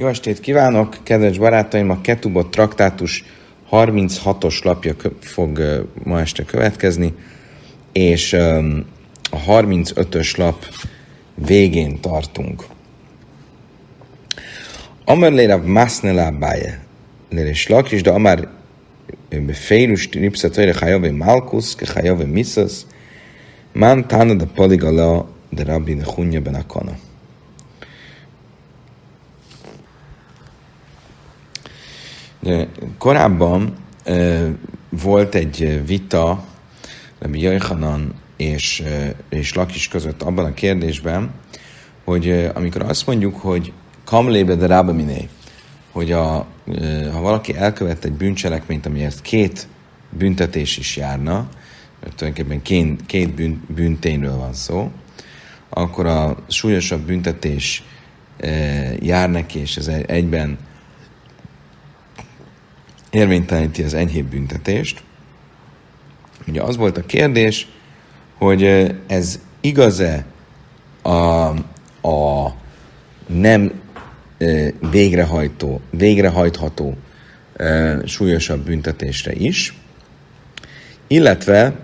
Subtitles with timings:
[0.00, 1.90] Jó estét kívánok, kedves barátaim!
[1.90, 3.24] A Ketubot traktátus
[3.70, 7.14] 36-os lapja fog ma este következni,
[7.92, 10.64] és a 35-ös lap
[11.34, 12.64] végén tartunk.
[15.04, 16.84] Amar lére masznelá báje,
[17.30, 18.48] lére slakis, de amar
[19.28, 22.86] befeirus nipsa toire chajove malkus, ke chajove misas,
[23.72, 26.98] man tána de poligala de rabbi nechunja ben akana.
[32.98, 33.76] Korábban
[34.88, 36.44] volt egy vita
[37.18, 38.82] Rabbi Jajhanan és,
[39.28, 41.30] és Lakis között abban a kérdésben,
[42.04, 43.72] hogy amikor azt mondjuk, hogy
[44.04, 45.28] kamlébe de rába miné,
[45.92, 46.46] hogy a,
[47.12, 49.68] ha valaki elkövet egy bűncselekményt, amiért két
[50.10, 51.48] büntetés is járna,
[52.00, 53.34] mert tulajdonképpen két, két
[53.68, 54.90] bűn, van szó,
[55.68, 57.82] akkor a súlyosabb büntetés
[59.00, 60.58] jár neki, és ez egyben
[63.10, 65.02] érvényteleníti az enyhébb büntetést.
[66.46, 67.68] Ugye az volt a kérdés,
[68.34, 68.64] hogy
[69.06, 70.24] ez igaz-e
[71.02, 71.48] a,
[72.08, 72.54] a
[73.26, 73.72] nem
[74.90, 76.96] végrehajtó, végrehajtható
[78.04, 79.74] súlyosabb büntetésre is,
[81.06, 81.74] illetve,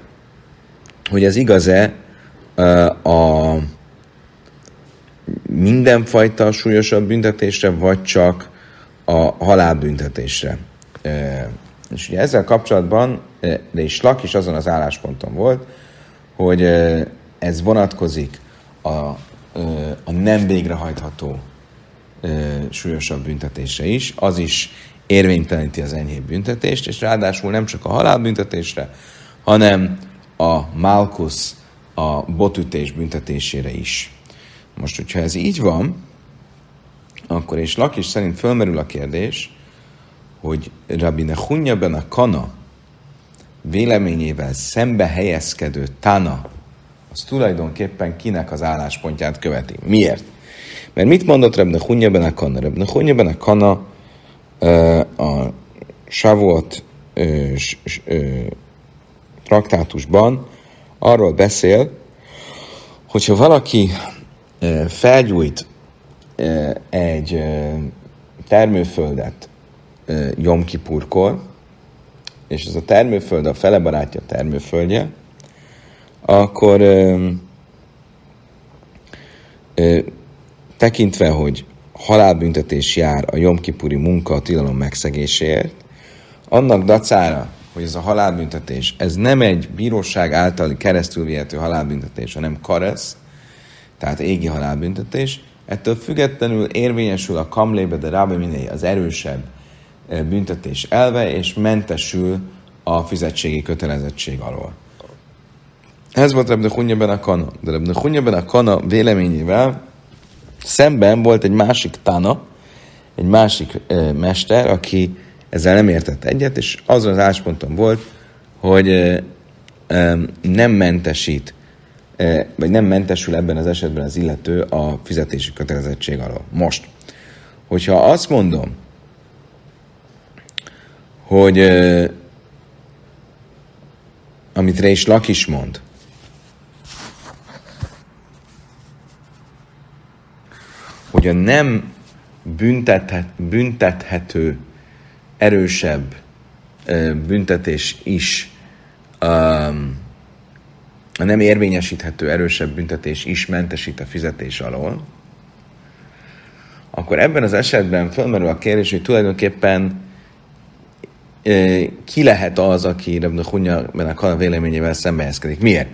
[1.11, 1.93] hogy ez igaz-e
[3.03, 3.57] a
[5.49, 8.51] mindenfajta súlyosabb büntetésre, vagy csak
[9.05, 10.59] a halálbüntetésre.
[11.91, 13.21] És ugye ezzel kapcsolatban
[13.75, 15.67] is Lak is azon az állásponton volt,
[16.37, 16.63] hogy
[17.39, 18.41] ez vonatkozik
[18.83, 18.89] a,
[20.05, 21.39] a nem végrehajtható
[22.71, 24.71] súlyosabb büntetésre is, az is
[25.07, 28.91] érvényteleníti az enyhébb büntetést, és ráadásul nem csak a halálbüntetésre,
[29.45, 29.99] hanem
[30.37, 31.51] a Malkus,
[31.95, 34.13] a botütés büntetésére is.
[34.77, 35.97] Most, hogyha ez így van,
[37.27, 39.54] akkor és Lakis szerint fölmerül a kérdés,
[40.45, 42.49] hogy Rabbi Nehunya ben a Kana
[43.61, 46.47] véleményével szembe helyezkedő Tana,
[47.13, 49.75] az tulajdonképpen kinek az álláspontját követi.
[49.85, 50.25] Miért?
[50.93, 52.61] Mert mit mondott Rabbi Nehunya ben a Kana?
[52.61, 53.71] Rabbi Nehunya ben a Kana
[55.17, 55.53] a
[56.09, 56.83] Savot
[59.45, 60.47] traktátusban
[60.99, 61.91] arról beszél,
[63.09, 63.91] hogyha valaki
[64.89, 65.67] felgyújt
[66.91, 67.45] egy
[68.49, 69.49] termőföldet
[70.37, 71.41] Jomkipurkor,
[72.49, 75.09] és ez a termőföld a fele barátja termőföldje,
[76.21, 77.29] akkor ö,
[79.75, 79.99] ö,
[80.77, 85.75] tekintve, hogy halálbüntetés jár a Jomkipuri munka a tilalom megszegéséért,
[86.49, 92.61] annak dacára, hogy ez a halálbüntetés, ez nem egy bíróság általi keresztül vihető halálbüntetés, hanem
[92.61, 93.17] karesz,
[93.99, 99.45] tehát égi halálbüntetés, ettől függetlenül érvényesül a kamlébe de rábe minél az erősebb
[100.09, 102.39] büntetés elve, és mentesül
[102.83, 104.73] a fizetségi kötelezettség alól.
[106.13, 107.47] Ez volt Rebne Hunyeben a kana.
[107.61, 109.83] De Rebne Hunyeben a kana véleményével
[110.65, 112.43] szemben volt egy másik tana,
[113.15, 115.17] egy másik e, mester, aki
[115.49, 118.03] ezzel nem értett egyet, és azon az állásponton volt,
[118.61, 119.23] hogy e,
[119.87, 121.55] e, nem mentesít,
[122.17, 126.45] e, vagy nem mentesül ebben az esetben az illető a fizetési kötelezettség alól.
[126.51, 126.89] Most,
[127.67, 128.75] hogyha azt mondom,
[131.35, 132.11] hogy uh,
[134.53, 135.81] amit Reis Lak is mond,
[141.11, 141.93] hogy a nem
[142.43, 144.59] büntethet, büntethető
[145.37, 146.15] erősebb
[146.87, 148.51] uh, büntetés is
[149.23, 149.97] um,
[151.19, 155.07] a nem érvényesíthető erősebb büntetés is mentesít a fizetés alól,
[156.91, 160.04] akkor ebben az esetben felmerül a kérdés, hogy tulajdonképpen
[162.05, 163.83] ki lehet az, aki Rebne Hunya
[164.17, 165.61] a véleményével szembehezkedik.
[165.61, 165.89] Miért?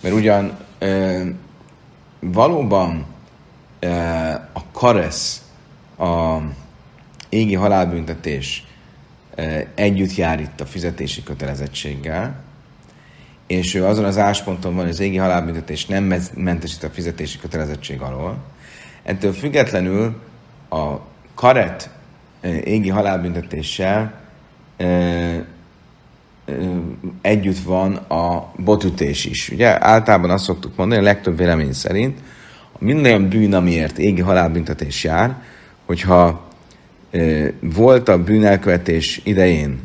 [0.00, 0.58] Mert ugyan
[2.20, 3.06] valóban
[4.52, 5.42] a karesz,
[5.98, 6.36] a
[7.28, 8.66] égi halálbüntetés
[9.74, 12.34] együtt jár itt a fizetési kötelezettséggel,
[13.46, 18.00] és ő azon az ásponton van, hogy az égi halálbüntetés nem mentesít a fizetési kötelezettség
[18.00, 18.36] alól.
[19.02, 20.20] Ettől függetlenül
[20.70, 20.96] a
[21.34, 21.90] karet
[22.64, 24.20] égi halálbüntetéssel
[27.20, 29.48] együtt van a botütés is.
[29.48, 32.18] Ugye általában azt szoktuk mondani, a legtöbb vélemény szerint,
[32.78, 35.42] minden olyan bűn, amiért égi halálbüntetés jár,
[35.86, 36.50] hogyha
[37.60, 39.80] volt a bűnelkövetés idején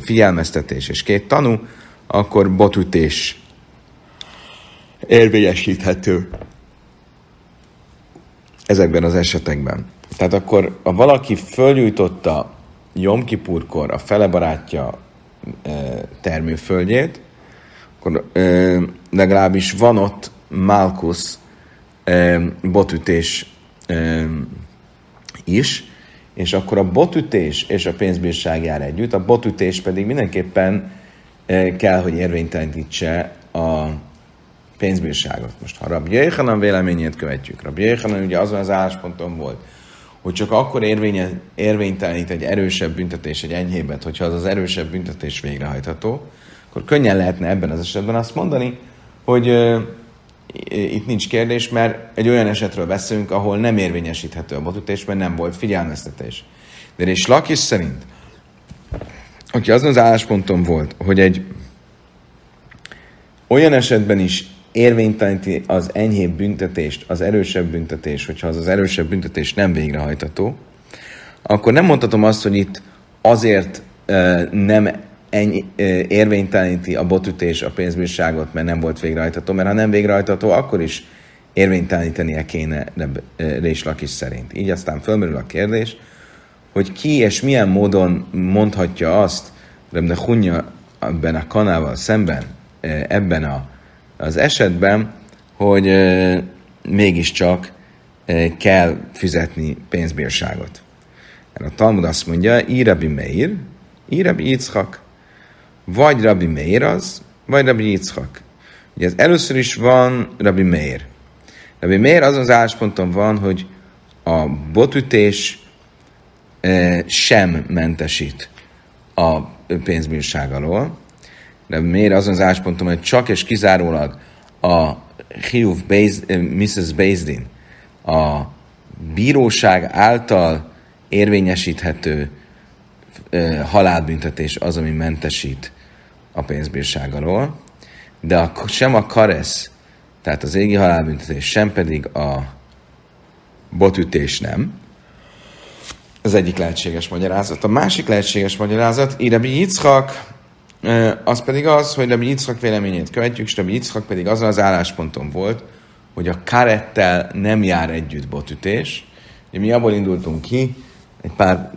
[0.00, 1.58] figyelmeztetés és két tanú,
[2.06, 3.40] akkor botütés
[5.06, 6.28] érvényesíthető
[8.66, 9.86] ezekben az esetekben.
[10.16, 12.52] tehát akkor a valaki fölgyújtotta
[12.94, 14.98] Jom Kipurkor a fele barátja
[16.20, 17.20] termőföldjét,
[17.98, 18.78] akkor e,
[19.10, 21.38] legalábbis van ott Malkusz
[22.04, 23.46] e, botütés
[23.86, 24.26] e,
[25.44, 25.84] is,
[26.34, 30.90] és akkor a botütés és a pénzbírság jár együtt, a botütés pedig mindenképpen
[31.46, 33.86] e, kell, hogy érvénytelenítse a
[34.78, 35.52] pénzbírságot.
[35.60, 39.60] Most ha Rabbi Jéhanan véleményét követjük, Rabbi Jéhanan ugye azon az állásponton volt,
[40.22, 45.40] hogy csak akkor érvénye, érvénytelenít egy erősebb büntetés egy enyhébet, hogyha az az erősebb büntetés
[45.40, 46.26] végrehajtható,
[46.68, 48.78] akkor könnyen lehetne ebben az esetben azt mondani,
[49.24, 49.82] hogy uh,
[50.70, 55.36] itt nincs kérdés, mert egy olyan esetről beszélünk, ahol nem érvényesíthető a botütés, mert nem
[55.36, 56.44] volt figyelmeztetés.
[56.96, 58.02] De és Lakis szerint,
[59.50, 61.44] aki azon az állásponton volt, hogy egy
[63.46, 69.54] olyan esetben is érvényteleníti az enyhébb büntetést, az erősebb büntetés, hogyha az az erősebb büntetés
[69.54, 70.56] nem végrehajtató,
[71.42, 72.82] akkor nem mondhatom azt, hogy itt
[73.20, 74.90] azért uh, nem
[75.30, 80.50] ennyi, uh, érvényteleníti a botütés a pénzbírságot, mert nem volt végrehajtató, mert ha nem végrehajtató,
[80.50, 81.04] akkor is
[81.52, 82.86] érvénytelenítenie kéne
[83.36, 84.56] Réslak is szerint.
[84.56, 85.96] Így aztán fölmerül a kérdés,
[86.72, 89.52] hogy ki és milyen módon mondhatja azt,
[89.90, 92.42] de Hunja ebben a kanával szemben,
[93.08, 93.68] ebben a
[94.22, 95.12] az esetben,
[95.56, 95.92] hogy
[96.82, 97.72] mégiscsak
[98.58, 100.82] kell fizetni pénzbírságot.
[101.58, 103.54] Mert a Talmud azt mondja, í Rabbi Meir,
[104.08, 105.00] í Rabbi Yitzchak.
[105.84, 108.40] Vagy Rabbi Meir az, vagy Rabbi Yitzchak.
[108.94, 111.04] Ugye ez először is van Rabbi Meir.
[111.80, 113.66] Rabbi Meir azon az állásponton van, hogy
[114.22, 115.62] a botütés
[117.06, 118.48] sem mentesít
[119.14, 119.40] a
[119.84, 120.98] pénzbírság alól,
[121.72, 124.18] de miért azon az álláspontom, hogy csak és kizárólag
[124.60, 124.92] a
[125.50, 126.92] Hiuv eh, Mrs.
[126.92, 127.46] Bezdin,
[128.04, 128.40] a
[129.14, 130.72] bíróság által
[131.08, 132.30] érvényesíthető
[133.32, 135.72] uh, halálbüntetés az, ami mentesít
[136.32, 137.60] a pénzbírság alól,
[138.20, 139.70] de a, sem a karesz,
[140.22, 142.52] tehát az égi halálbüntetés, sem pedig a
[143.70, 144.72] botütés nem.
[146.22, 147.64] Az egyik lehetséges magyarázat.
[147.64, 150.31] A másik lehetséges magyarázat, Irebi Yitzchak
[151.24, 155.30] az pedig az, hogy Rabbi Yitzhak véleményét követjük, és Rabbi Yitzhak pedig azon az állásponton
[155.30, 155.62] volt,
[156.14, 159.06] hogy a karettel nem jár együtt botütés.
[159.50, 160.74] Ugye mi abból indultunk ki,
[161.22, 161.70] egy pár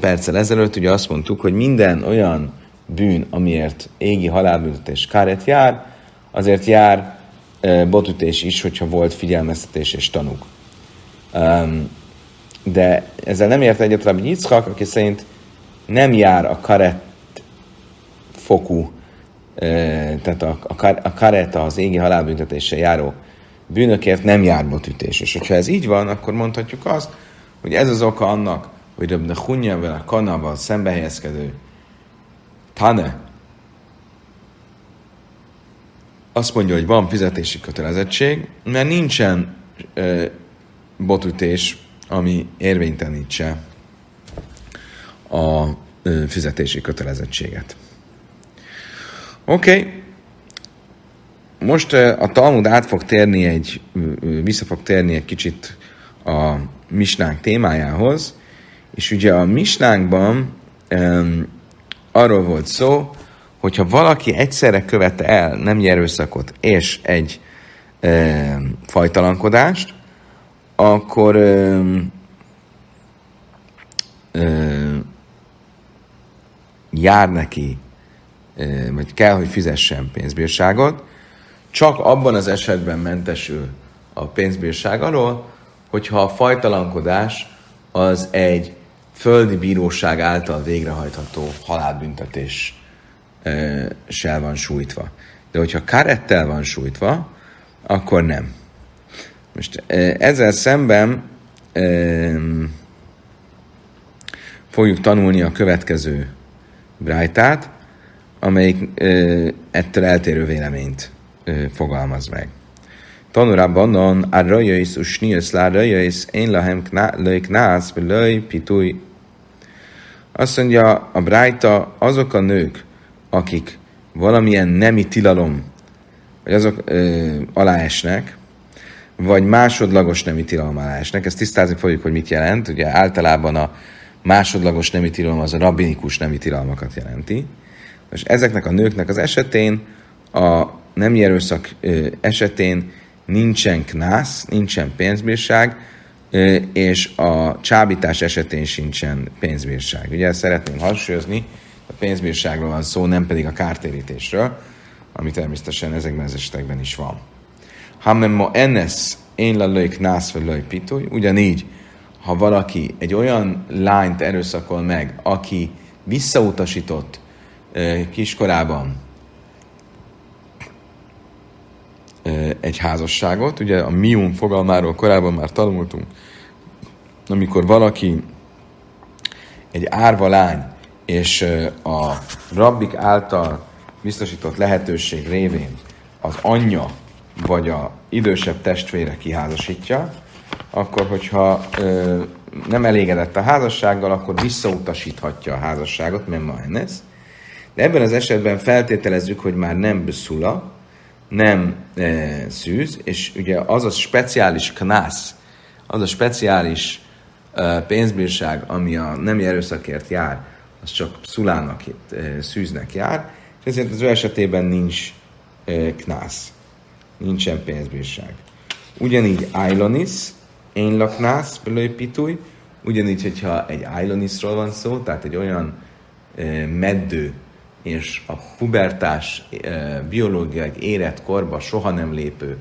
[0.00, 2.52] perccel ezelőtt, ugye azt mondtuk, hogy minden olyan
[2.86, 5.84] bűn, amiért égi halálbüntetés karet jár,
[6.30, 7.18] azért jár
[7.88, 10.44] botütés is, hogyha volt figyelmeztetés és tanúk.
[12.62, 15.24] De ezzel nem ért egyet Rabbi Yitzhak, aki szerint
[15.86, 17.05] nem jár a karet
[18.46, 18.90] fokú,
[20.22, 23.14] tehát a, a, a kareta, az égi halálbüntetéssel járó
[23.66, 25.20] bűnökért nem jár botütés.
[25.20, 27.10] És hogyha ez így van, akkor mondhatjuk azt,
[27.60, 31.52] hogy ez az oka annak, hogy Rabbi Hunyan vele kanával szembehelyezkedő
[32.72, 33.24] Tane
[36.32, 39.56] azt mondja, hogy van fizetési kötelezettség, mert nincsen
[39.94, 40.24] ö,
[40.96, 41.78] botütés,
[42.08, 43.56] ami érvénytelenítse
[45.30, 45.66] a
[46.02, 47.76] ö, fizetési kötelezettséget.
[49.48, 49.78] Oké.
[49.78, 49.92] Okay.
[51.58, 53.80] Most a Talmud át fog térni egy,
[54.42, 55.76] vissza fog térni egy kicsit
[56.24, 56.54] a
[56.88, 58.34] misnánk témájához,
[58.94, 60.52] és ugye a misnánkban
[60.90, 61.46] um,
[62.12, 63.10] arról volt szó,
[63.58, 67.40] hogyha valaki egyszerre követte el nem erőszakot és egy
[68.02, 69.94] um, fajtalankodást,
[70.76, 72.12] akkor um,
[74.34, 75.04] um,
[76.90, 77.78] jár neki
[78.90, 81.02] vagy kell, hogy fizessen pénzbírságot,
[81.70, 83.68] csak abban az esetben mentesül
[84.12, 85.54] a pénzbírság alól,
[85.90, 87.56] hogyha a fajtalankodás
[87.92, 88.72] az egy
[89.12, 95.08] földi bíróság által végrehajtható halálbüntetéssel van sújtva.
[95.50, 97.28] De hogyha karettel van sújtva,
[97.82, 98.52] akkor nem.
[99.54, 99.82] Most
[100.18, 101.22] ezzel szemben
[104.70, 106.28] fogjuk tanulni a következő
[106.98, 107.68] brájtát,
[108.46, 111.10] amelyik ö, ettől eltérő véleményt
[111.44, 112.48] ö, fogalmaz meg.
[113.30, 116.82] Tanulában non a rajöjsz usnius lá rajöjsz én lahem
[117.16, 119.00] löj knász, löj pitúj.
[120.32, 122.84] Azt mondja a Brájta, azok a nők,
[123.30, 123.78] akik
[124.12, 125.64] valamilyen nemi tilalom,
[126.44, 127.86] vagy azok ö, alá
[129.16, 130.98] vagy másodlagos nemi tilalom alá.
[130.98, 132.68] Ezt tisztázni fogjuk, hogy mit jelent.
[132.68, 133.74] Ugye általában a
[134.22, 137.46] másodlagos nemi tilalom az a rabbinikus nemi tilalmakat jelenti.
[138.12, 139.80] És ezeknek a nőknek az esetén,
[140.32, 141.74] a nem erőszak
[142.20, 142.92] esetén
[143.24, 145.76] nincsen knász, nincsen pénzbírság,
[146.72, 150.08] és a csábítás esetén sincsen pénzbírság.
[150.10, 151.44] Ugye ezt szeretném hangsúlyozni,
[151.86, 154.58] a pénzbírságról van szó, nem pedig a kártérítésről,
[155.12, 157.20] ami természetesen ezekben az esetekben is van.
[157.98, 161.64] Hamem ma ennes én la löjk nász vagy löjk pitúj, ugyanígy,
[162.20, 165.70] ha valaki egy olyan lányt erőszakol meg, aki
[166.04, 167.20] visszautasított
[168.10, 168.96] kiskorában
[172.60, 176.04] egy házasságot, ugye a mium fogalmáról korábban már tanultunk,
[177.28, 178.22] amikor valaki
[179.70, 180.64] egy árva lány,
[181.04, 181.46] és
[181.82, 182.12] a
[182.54, 183.64] rabbik által
[184.02, 185.78] biztosított lehetőség révén
[186.20, 186.86] az anyja
[187.46, 190.12] vagy a idősebb testvére kiházasítja,
[190.70, 192.22] akkor hogyha ö,
[192.68, 197.02] nem elégedett a házassággal, akkor visszautasíthatja a házasságot, mert ma ez.
[197.76, 200.72] De ebben az esetben feltételezzük, hogy már nem beszula,
[201.28, 205.34] nem e, szűz, és ugye az a speciális knász,
[205.86, 207.00] az a speciális
[207.54, 210.40] e, pénzbírság, ami a nem erőszakért jár,
[210.82, 213.30] az csak szulának, e, szűznek jár,
[213.60, 215.12] és ezért az ő esetében nincs
[215.64, 216.52] e, knász,
[217.16, 218.34] nincsen pénzbírság.
[218.98, 220.28] Ugyanígy Ailonis,
[220.72, 221.60] én laknász,
[221.96, 222.38] pitúj,
[222.84, 225.74] ugyanígy, hogyha egy Ailonisról van szó, tehát egy olyan
[226.36, 227.34] e, meddő,
[227.86, 229.48] és a pubertás
[230.08, 232.56] biológiai érett korba soha nem lépő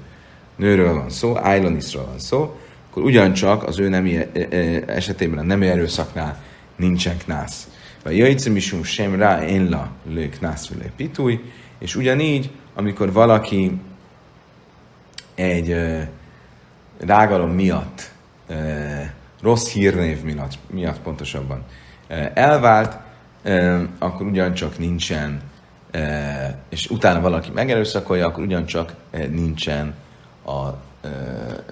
[0.55, 4.17] nőről van szó, Ailonisról van szó, akkor ugyancsak az ő nemi,
[4.87, 6.43] esetében a nemi erőszaknál
[6.75, 7.67] nincsen knász.
[8.03, 11.39] A jöjjtszem sem rá én la lő knász pitúj,
[11.79, 13.79] és ugyanígy, amikor valaki
[15.35, 15.75] egy
[16.99, 18.11] rágalom miatt,
[19.41, 21.63] rossz hírnév miatt, miatt pontosabban
[22.33, 23.04] elvált,
[23.97, 25.41] akkor ugyancsak nincsen,
[26.69, 28.93] és utána valaki megerőszakolja, akkor ugyancsak
[29.29, 29.93] nincsen
[30.45, 30.69] a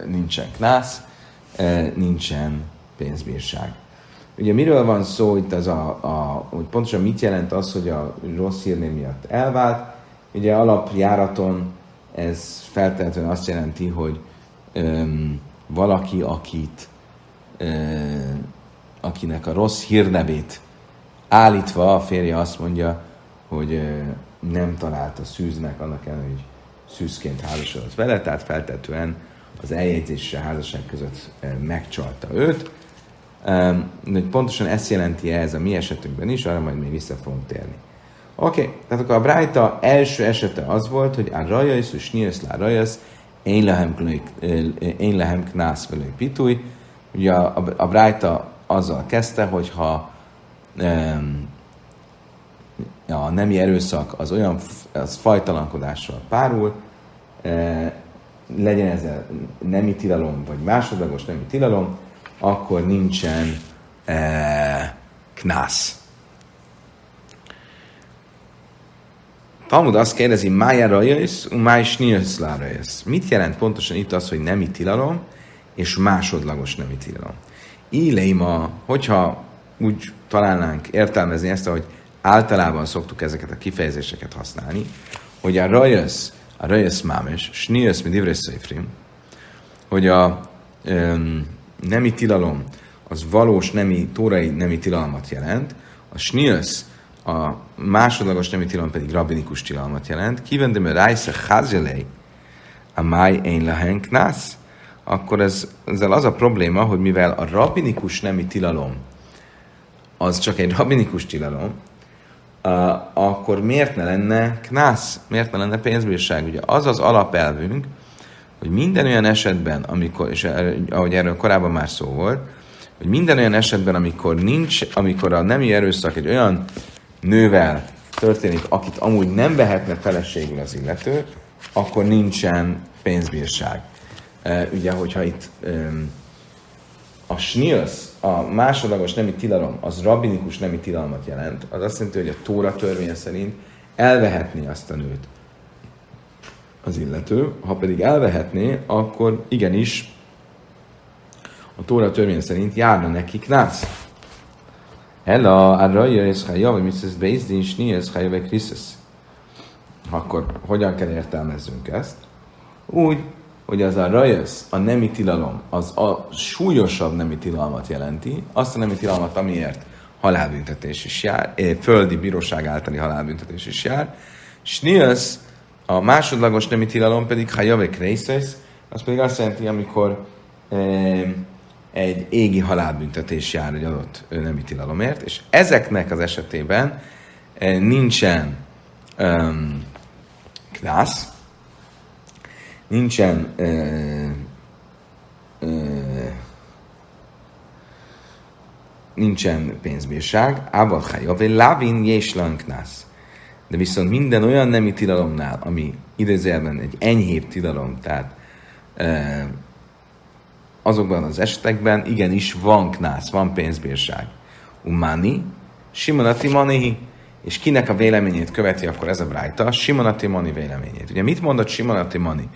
[0.05, 1.01] nincsen knász,
[1.95, 2.61] nincsen
[2.97, 3.73] pénzbírság.
[4.37, 8.15] Ugye miről van szó itt az a, a, hogy pontosan mit jelent az, hogy a
[8.35, 9.93] rossz hírnév miatt elvált?
[10.31, 11.71] Ugye alapjáraton
[12.15, 14.19] ez feltétlenül azt jelenti, hogy
[14.73, 16.87] öm, valaki, akit,
[17.57, 18.45] öm,
[19.01, 20.59] akinek a rossz hírnevét
[21.27, 23.01] állítva a férje azt mondja,
[23.47, 23.81] hogy
[24.39, 26.43] nem találta szűznek, annak ellenére, hogy
[26.95, 29.15] szűzként házasodott vele, tehát feltetően
[29.61, 31.29] az eljegyzés és a házasság között
[31.61, 32.71] megcsalta őt.
[34.03, 37.75] De pontosan ezt jelenti ez a mi esetünkben is, arra majd még vissza fogunk térni.
[38.35, 38.73] Oké, okay.
[38.87, 42.89] tehát akkor a Brájta első esete az volt, hogy a rajais, és nyílsz lá rajais,
[43.43, 46.63] én lehem knász velő pitúj.
[47.11, 50.11] Ugye a, a, Brájta azzal kezdte, hogy ha
[53.07, 54.59] a nemi erőszak az olyan
[54.91, 56.73] az fajtalankodással párul,
[57.41, 57.93] e,
[58.55, 59.25] legyen ez a
[59.57, 61.97] nemi tilalom, vagy másodlagos nemi tilalom,
[62.39, 63.57] akkor nincsen
[64.05, 64.95] e,
[65.33, 65.97] knász.
[69.67, 73.03] Talmud azt kérdezi, mája rajöjsz, máj snijöjsz lárajöjsz.
[73.03, 75.19] Mit jelent pontosan itt az, hogy nemi tilalom,
[75.75, 77.33] és másodlagos nemi tilalom?
[77.89, 79.43] Íleima, hogyha
[79.77, 81.85] úgy találnánk értelmezni ezt, hogy
[82.21, 84.85] általában szoktuk ezeket a kifejezéseket használni,
[85.41, 88.49] hogy a rajösz, a rajösz mámes, snijösz, mint ivres
[89.89, 90.49] hogy a
[90.85, 91.47] um,
[91.89, 92.63] nemi tilalom
[93.07, 95.75] az valós nemi, tórai nemi tilalmat jelent,
[96.13, 96.85] a snijösz
[97.25, 100.41] a másodlagos nemi tilalom pedig rabinikus tilalmat jelent.
[100.41, 102.05] Kivendem a rájsze házelej,
[102.93, 104.01] a máj én lehen
[105.03, 108.95] akkor ez, ezzel az a probléma, hogy mivel a rabinikus nemi tilalom
[110.17, 111.73] az csak egy rabinikus tilalom,
[112.63, 112.73] uh,
[113.13, 116.45] akkor miért ne lenne knász, miért ne lenne pénzbírság?
[116.45, 117.85] Ugye az az alapelvünk,
[118.59, 120.47] hogy minden olyan esetben, amikor, és
[120.89, 122.39] ahogy erről korábban már szó volt,
[122.97, 126.65] hogy minden olyan esetben, amikor nincs, amikor a nemi erőszak egy olyan
[127.21, 131.25] nővel történik, akit amúgy nem vehetne feleségül az illető,
[131.73, 133.81] akkor nincsen pénzbírság.
[134.71, 135.49] ugye, hogyha itt
[137.27, 142.29] a snilsz, a másodlagos nemi tilalom, az rabbinikus nemi tilalmat jelent, az azt jelenti, hogy
[142.29, 143.55] a Tóra törvény szerint
[143.95, 145.27] elvehetné azt a nőt
[146.83, 150.13] az illető, ha pedig elvehetné, akkor igenis
[151.75, 154.07] a Tóra törvény szerint járna neki knász.
[155.23, 158.97] Ela, a raja és hajav, mit szesz beizdin, sni, ez hajav, kriszesz.
[160.09, 162.17] Akkor hogyan kell értelmezzünk ezt?
[162.85, 163.17] Úgy,
[163.73, 168.79] hogy az a rajasz, a nemi tilalom, az a súlyosabb nemi tilalmat jelenti, azt a
[168.79, 169.85] nemi tilalmat, amiért
[170.19, 174.15] halálbüntetés is jár, eh, földi bíróság általi halálbüntetés is jár.
[174.61, 175.39] Sniasz,
[175.85, 177.97] a másodlagos nemi tilalom pedig ha javek
[178.89, 180.25] az pedig azt jelenti, amikor
[180.69, 181.33] eh,
[181.93, 187.01] egy égi halálbüntetés jár egy adott nemi tilalomért, és ezeknek az esetében
[187.79, 188.57] nincsen
[189.19, 189.83] um,
[190.71, 191.32] klász,
[192.93, 194.29] nincsen uh,
[195.59, 196.31] uh,
[199.13, 201.03] nincsen pénzbírság, ával
[201.37, 203.05] vagy lávin jéslan knász.
[203.67, 208.35] De viszont minden olyan nemi tilalomnál, ami idézőjelben egy enyhébb tilalom, tehát
[208.97, 209.43] uh,
[210.81, 214.27] azokban az esetekben igenis van knász, van pénzbírság.
[214.83, 215.43] Umani,
[215.91, 216.97] Simonati Manihi,
[217.43, 219.71] és kinek a véleményét követi akkor ez a brájta?
[219.71, 221.09] Simonati Mani véleményét.
[221.09, 222.49] Ugye mit mondott Simonati Mani?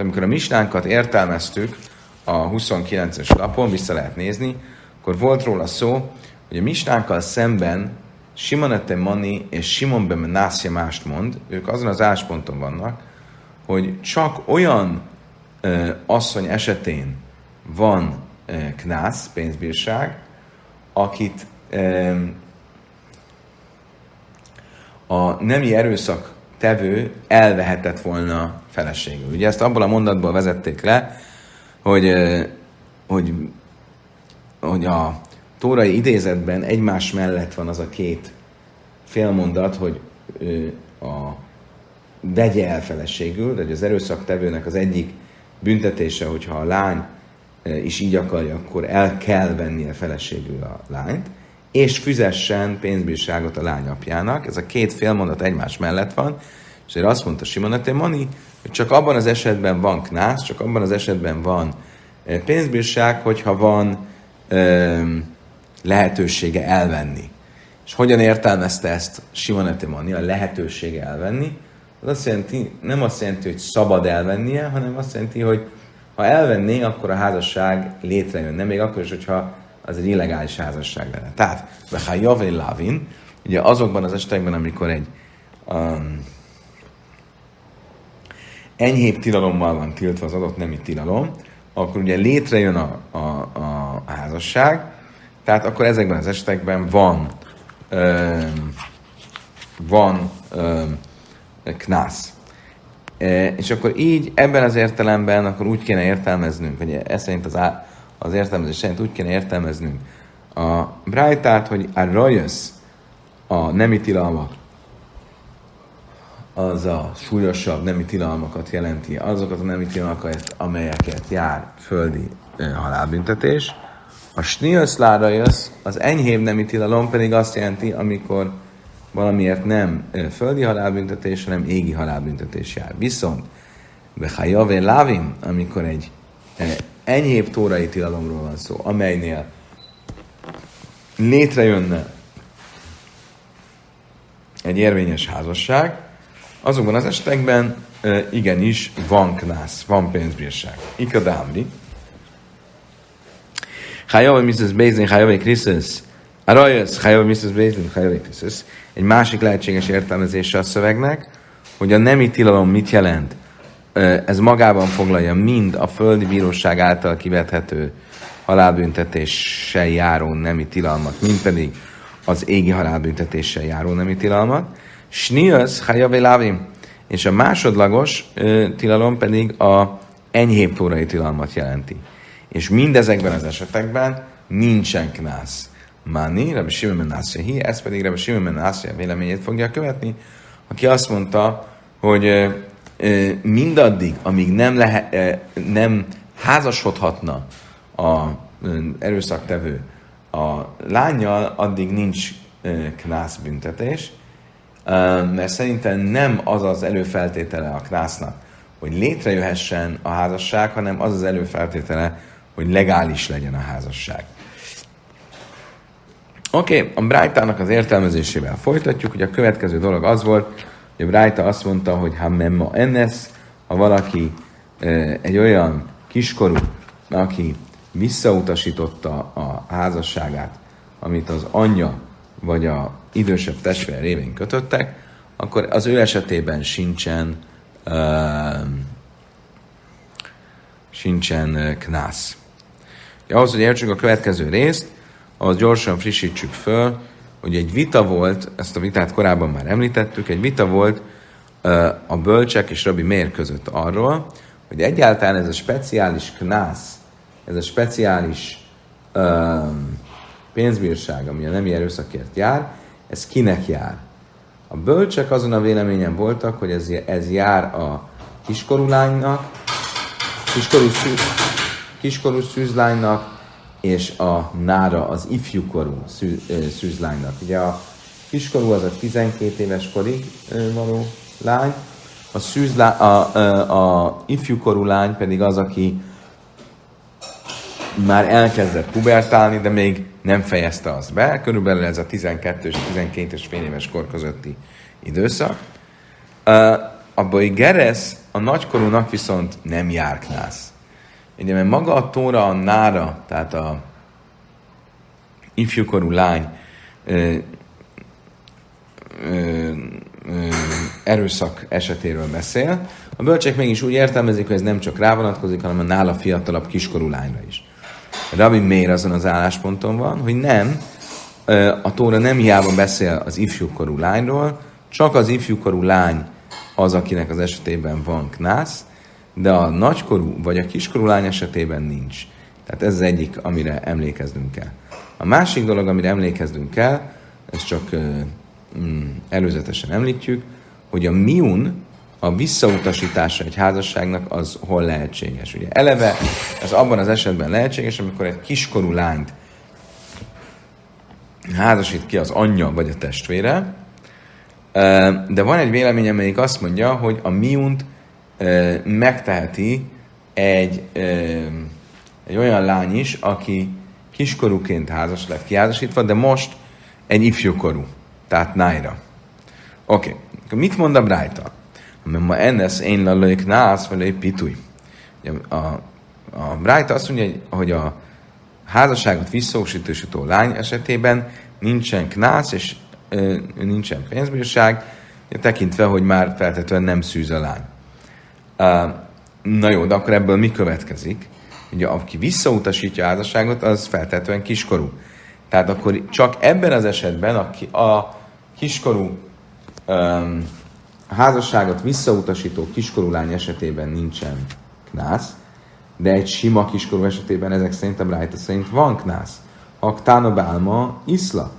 [0.00, 1.78] Amikor a misnánkat értelmeztük
[2.24, 4.56] a 29-es lapon, vissza lehet nézni,
[5.00, 6.12] akkor volt róla szó,
[6.48, 7.92] hogy a misnánkkal szemben
[8.34, 13.00] Simonete Mani és Simon Bemenászja mást mond, ők azon az állásponton vannak,
[13.66, 15.00] hogy csak olyan
[15.60, 17.16] ö, asszony esetén
[17.66, 18.14] van
[18.46, 20.18] e, knász, pénzbírság,
[20.92, 22.14] akit e,
[25.06, 29.34] a nemi erőszak tevő elvehetett volna feleségül.
[29.34, 31.20] Ugye ezt abból a mondatból vezették le,
[31.82, 32.12] hogy,
[33.06, 33.32] hogy,
[34.60, 35.20] hogy a
[35.58, 38.32] tórai idézetben egymás mellett van az a két
[39.04, 40.00] félmondat, hogy
[41.00, 41.36] a
[42.20, 45.12] vegye el feleségül, de az erőszaktevőnek az egyik
[45.58, 47.02] büntetése, hogyha a lány
[47.84, 51.26] is így akarja, akkor el kell venni a feleségül a lányt,
[51.70, 54.46] és fizessen pénzbírságot a lány apjának.
[54.46, 56.38] Ez a két félmondat egymás mellett van,
[56.90, 58.28] és erre azt mondta Simon Mani,
[58.62, 61.74] hogy csak abban az esetben van knász, csak abban az esetben van
[62.44, 63.98] pénzbírság, hogyha van
[64.48, 65.00] ö,
[65.82, 67.30] lehetősége elvenni.
[67.86, 71.58] És hogyan értelmezte ezt Simon Mani, a lehetősége elvenni?
[72.02, 75.66] Az azt jelenti, nem azt jelenti, hogy szabad elvennie, hanem azt jelenti, hogy
[76.14, 81.32] ha elvenné, akkor a házasság létrejönne, még akkor is, hogyha az egy illegális házasság lenne.
[81.34, 81.68] Tehát,
[82.06, 83.08] ha javé lávin,
[83.46, 85.06] ugye azokban az esetekben, amikor egy
[85.64, 86.24] um,
[88.80, 91.30] enyhébb tilalommal van tiltva az adott nemi tilalom,
[91.74, 94.84] akkor ugye létrejön a, a, a, házasság,
[95.44, 97.28] tehát akkor ezekben az esetekben van
[97.90, 98.74] um,
[99.88, 100.98] van um,
[101.76, 102.32] knász.
[103.18, 107.56] E, és akkor így ebben az értelemben akkor úgy kéne értelmeznünk, vagy ez szerint az,
[107.56, 107.86] á,
[108.18, 110.00] az értelmezés szerint úgy kéne értelmeznünk
[110.54, 112.72] a Brájtát, hogy a rajösz,
[113.46, 114.48] a nemi tilalma,
[116.66, 122.28] az a súlyosabb nemi tilalmakat jelenti, azokat a nemi tilalmakat, amelyeket jár földi
[122.74, 123.74] halálbüntetés.
[124.34, 128.52] A sniöszlárajösz, az enyhébb nemi tilalom pedig azt jelenti, amikor
[129.12, 132.94] valamiért nem földi halálbüntetés, hanem égi halálbüntetés jár.
[132.98, 133.44] Viszont
[134.14, 136.10] Bechajavé Lávim, amikor egy
[137.04, 139.44] enyhébb tórai tilalomról van szó, amelynél
[141.16, 142.12] létrejönne
[144.64, 146.09] egy érvényes házasság,
[146.60, 147.76] azokban az esetekben
[148.30, 150.74] igenis van knász, van pénzbírság.
[150.96, 151.66] Ikadámri.
[154.06, 154.72] Chajavé Mrs.
[154.72, 155.98] Bézin, Chajavé Krisztus,
[156.44, 157.52] Arajas, Chajavé Mrs.
[157.52, 158.54] Bézin, Chajavé Krisztus.
[158.92, 161.28] Egy másik lehetséges értelmezése a szövegnek,
[161.78, 163.34] hogy a nemi tilalom mit jelent.
[164.26, 167.92] Ez magában foglalja mind a földi bíróság által kivethető
[168.44, 171.74] halálbüntetéssel járó nemi tilalmat, mind pedig
[172.24, 174.78] az égi halálbüntetéssel járó nemi tilalmat.
[175.12, 176.54] Sniös hajavé
[177.08, 179.98] és a másodlagos ö, tilalom pedig a
[180.30, 181.96] enyhébb tórai tilalmat jelenti.
[182.48, 185.70] És mindezekben az esetekben nincsen knász.
[186.02, 190.14] Mani, Rabbi Shimon Menassia hi, ez pedig Rabbi Shimon Menassia véleményét fogja követni,
[190.68, 191.68] aki azt mondta,
[192.00, 192.54] hogy e,
[193.42, 197.46] mindaddig, amíg nem, lehet, e, nem házasodhatna
[197.96, 198.26] a
[198.98, 199.80] erőszaktevő
[200.30, 202.28] a lányjal, addig nincs
[202.96, 204.10] knász büntetés,
[205.34, 208.34] mert szerintem nem az az előfeltétele a knásznak,
[208.78, 212.18] hogy létrejöhessen a házasság, hanem az az előfeltétele,
[212.54, 214.24] hogy legális legyen a házasság.
[216.52, 220.66] Oké, okay, a Brájtának az értelmezésével folytatjuk, hogy a következő dolog az volt,
[220.96, 223.14] hogy a Brájta azt mondta, hogy ha memma ennes,
[223.66, 224.32] ha valaki
[225.20, 226.54] egy olyan kiskorú,
[227.10, 227.54] aki
[227.92, 230.58] visszautasította a házasságát,
[230.98, 231.98] amit az anyja
[232.40, 234.94] vagy a idősebb testvér révén kötöttek,
[235.36, 237.38] akkor az ő esetében sincsen
[237.86, 238.60] uh,
[240.90, 242.36] sincsen knász.
[243.28, 244.86] Ahhoz, hogy értsük a következő részt,
[245.36, 246.98] ahhoz gyorsan frissítsük föl,
[247.40, 251.00] hogy egy vita volt, ezt a vitát korábban már említettük, egy vita volt
[252.06, 254.26] a bölcsek és Rabbi Mér között arról,
[254.68, 256.94] hogy egyáltalán ez a speciális knász,
[257.44, 258.68] ez a speciális
[259.14, 259.98] um,
[260.52, 262.72] pénzbírság, ami a nemi erőszakért jár,
[263.10, 263.96] ez kinek jár?
[264.68, 268.08] A bölcsek azon a véleményen voltak, hogy ez, ez jár a
[268.46, 269.50] kiskorú lánynak,
[270.54, 271.14] kiskorú, szű,
[272.00, 273.38] kiskorú szűzlánynak,
[273.80, 276.40] és a nára az ifjúkorú szű,
[276.78, 277.34] szűzlánynak.
[277.42, 277.80] Ugye a
[278.28, 280.24] kiskorú az a 12 éves korig
[280.74, 281.06] való
[281.38, 281.74] lány,
[282.32, 286.02] a, szűzlá, a, a, a ifjúkorú lány pedig az, aki
[287.94, 291.40] már elkezdett pubertálni, de még nem fejezte azt be.
[291.40, 294.56] Körülbelül ez a 12 és 12 és fél éves kor közötti
[295.02, 295.58] időszak.
[296.46, 296.72] Uh,
[297.14, 297.24] a
[297.54, 300.72] Geresz a nagykorúnak viszont nem jár knász.
[301.38, 303.80] Ugye, mert maga a tóra, a nára, tehát a
[305.54, 306.48] ifjúkorú lány
[307.04, 307.34] ö,
[309.22, 309.72] ö,
[310.26, 310.48] ö,
[311.04, 312.88] erőszak esetéről beszél.
[313.16, 316.66] A bölcsek mégis úgy értelmezik, hogy ez nem csak rá vonatkozik, hanem a nála fiatalabb
[316.66, 317.69] kiskorú lányra is.
[318.36, 320.80] Rabbi miért azon az állásponton van, hogy nem,
[321.82, 326.24] a Tóra nem hiába beszél az ifjúkorú lányról, csak az ifjúkorú lány
[326.74, 328.84] az, akinek az esetében van knász,
[329.34, 332.26] de a nagykorú vagy a kiskorú lány esetében nincs.
[332.66, 334.70] Tehát ez az egyik, amire emlékeznünk kell.
[335.16, 337.00] A másik dolog, amire emlékeznünk kell,
[337.52, 337.90] ezt csak
[338.78, 340.42] mm, előzetesen említjük,
[340.90, 341.84] hogy a miun,
[342.22, 345.54] a visszautasítása egy házasságnak az hol lehetséges.
[345.54, 346.14] Ugye eleve
[346.62, 349.32] ez abban az esetben lehetséges, amikor egy kiskorú lányt
[351.56, 353.74] házasít ki az anyja vagy a testvére,
[355.28, 357.84] de van egy vélemény, amelyik azt mondja, hogy a miunt
[358.84, 359.84] megteheti
[360.34, 360.82] egy,
[362.26, 363.68] egy olyan lány is, aki
[364.10, 366.56] kiskorúként házas lett kiházasítva, de most
[367.06, 367.84] egy ifjúkorú,
[368.28, 368.98] tehát nájra.
[369.86, 370.58] Oké, okay.
[370.58, 371.52] mit mond a Brájta?
[372.02, 374.56] Mert ma ennes én lalők nász, vagy pitúj.
[375.48, 377.94] A, a Brájta azt mondja, hogy a
[378.64, 382.76] házasságot visszaosítősító lány esetében nincsen knász, és
[383.08, 384.84] ö, nincsen pénzbírság,
[385.40, 387.62] tekintve, hogy már feltétlenül nem szűz a lány.
[389.42, 391.28] Na jó, de akkor ebből mi következik?
[391.72, 394.92] Ugye, aki visszautasítja a házasságot, az feltétlenül kiskorú.
[395.48, 398.18] Tehát akkor csak ebben az esetben a, a
[398.58, 399.18] kiskorú
[399.86, 400.44] um,
[401.14, 404.46] házasságot visszautasító kiskorú lány esetében nincsen
[404.90, 405.36] knász,
[405.96, 409.40] de egy sima kiskorú esetében ezek szerint a Brájta szerint van knász.
[409.78, 411.50] Aktána bálma iszla.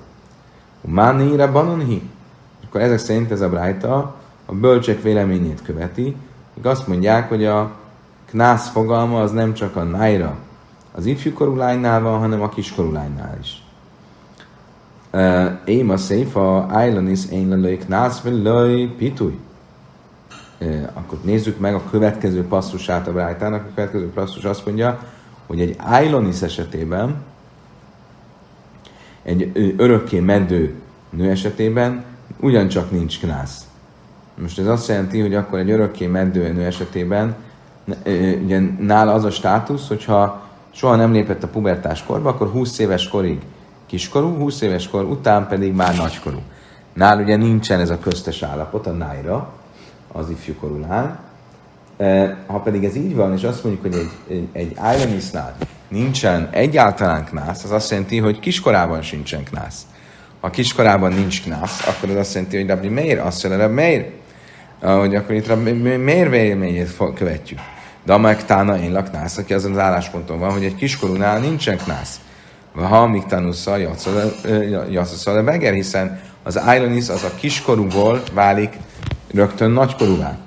[0.81, 2.09] Mánére banonhi.
[2.65, 6.15] Akkor ezek szerint ez a Brájta a bölcsek véleményét követi,
[6.63, 7.71] azt mondják, hogy a
[8.25, 10.37] knász fogalma az nem csak a nájra
[10.91, 13.63] az ifjúkorú lánynál van, hanem a kiskorú lánynál is.
[15.65, 19.39] Én a széfa, ájlanis én lelőj knász, lőj pitúj.
[20.93, 23.65] Akkor nézzük meg a következő passzusát a Brájtának.
[23.65, 24.99] A következő passzus azt mondja,
[25.47, 27.15] hogy egy ájlanis esetében,
[29.23, 30.73] egy örökké meddő
[31.09, 32.03] nő esetében
[32.39, 33.67] ugyancsak nincs knász.
[34.41, 37.35] Most ez azt jelenti, hogy akkor egy örökké meddő nő esetében
[38.43, 43.07] ugye nála az a státusz, hogyha soha nem lépett a pubertás korba, akkor 20 éves
[43.07, 43.41] korig
[43.91, 46.41] kiskorú, 20 éves kor után pedig már nagykorú.
[46.93, 49.53] Nál ugye nincsen ez a köztes állapot, a nájra,
[50.11, 51.19] az ifjúkorulán.
[52.47, 54.11] Ha pedig ez így van, és azt mondjuk, hogy egy,
[54.53, 59.81] egy, egy Ironisnál nincsen egyáltalán knász, az azt jelenti, hogy kiskorában sincsen knász.
[60.39, 64.11] Ha kiskorában nincs knász, akkor az azt jelenti, hogy Rabbi Meir, azt jelenti, hogy Meir,
[64.79, 67.59] hogy akkor itt miért véleményét követjük.
[68.03, 72.19] De amelyek tána én laknász, aki azon az állásponton van, hogy egy kiskorúnál nincsen knász.
[72.73, 73.77] Ha amíg tanulsz a
[75.37, 78.77] a beger, hiszen az Ailonis az a kiskorúból válik
[79.33, 80.37] rögtön nagykorúvá.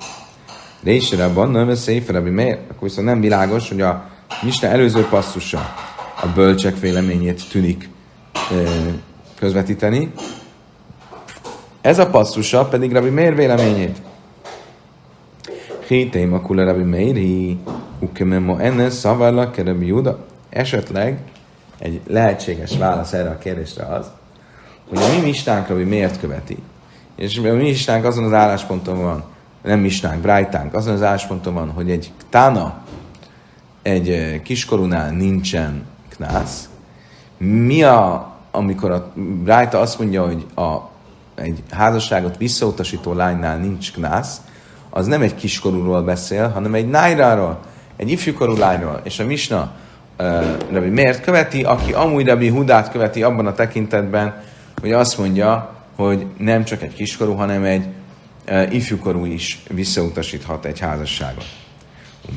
[0.80, 1.68] De is abban nem
[2.16, 2.70] ami miért?
[2.70, 4.10] Akkor viszont nem világos, hogy a
[4.42, 5.74] Misna előző passzusa
[6.22, 7.88] a bölcsek véleményét tűnik
[9.38, 10.12] közvetíteni.
[11.80, 13.96] Ez a passzusa pedig Rabbi Meir véleményét.
[15.86, 17.58] Héteim a kula Rabbi Meiri,
[17.98, 20.26] ukememo enne szavarla Rabbi Juda.
[20.50, 21.18] Esetleg
[21.84, 24.06] egy lehetséges válasz erre a kérdésre az,
[24.88, 26.58] hogy a mi mistánk Rabbi miért követi.
[27.16, 29.24] És a mi mistánk azon az állásponton van,
[29.62, 32.82] nem mistánk, brájtánk, azon az állásponton van, hogy egy tána,
[33.82, 36.68] egy kiskorunál nincsen knász.
[37.38, 40.76] Mi a, amikor a Brájta azt mondja, hogy a,
[41.34, 44.40] egy házasságot visszautasító lánynál nincs knász,
[44.90, 47.58] az nem egy kiskorúról beszél, hanem egy nájráról,
[47.96, 49.00] egy ifjúkorú lányról.
[49.02, 49.72] És a Misna
[50.72, 54.42] Rabbi miért követi, aki amúgy Rabbi Hudát követi abban a tekintetben,
[54.80, 57.84] hogy azt mondja, hogy nem csak egy kiskorú, hanem egy
[58.70, 61.46] ifjúkorú is visszautasíthat egy házasságot.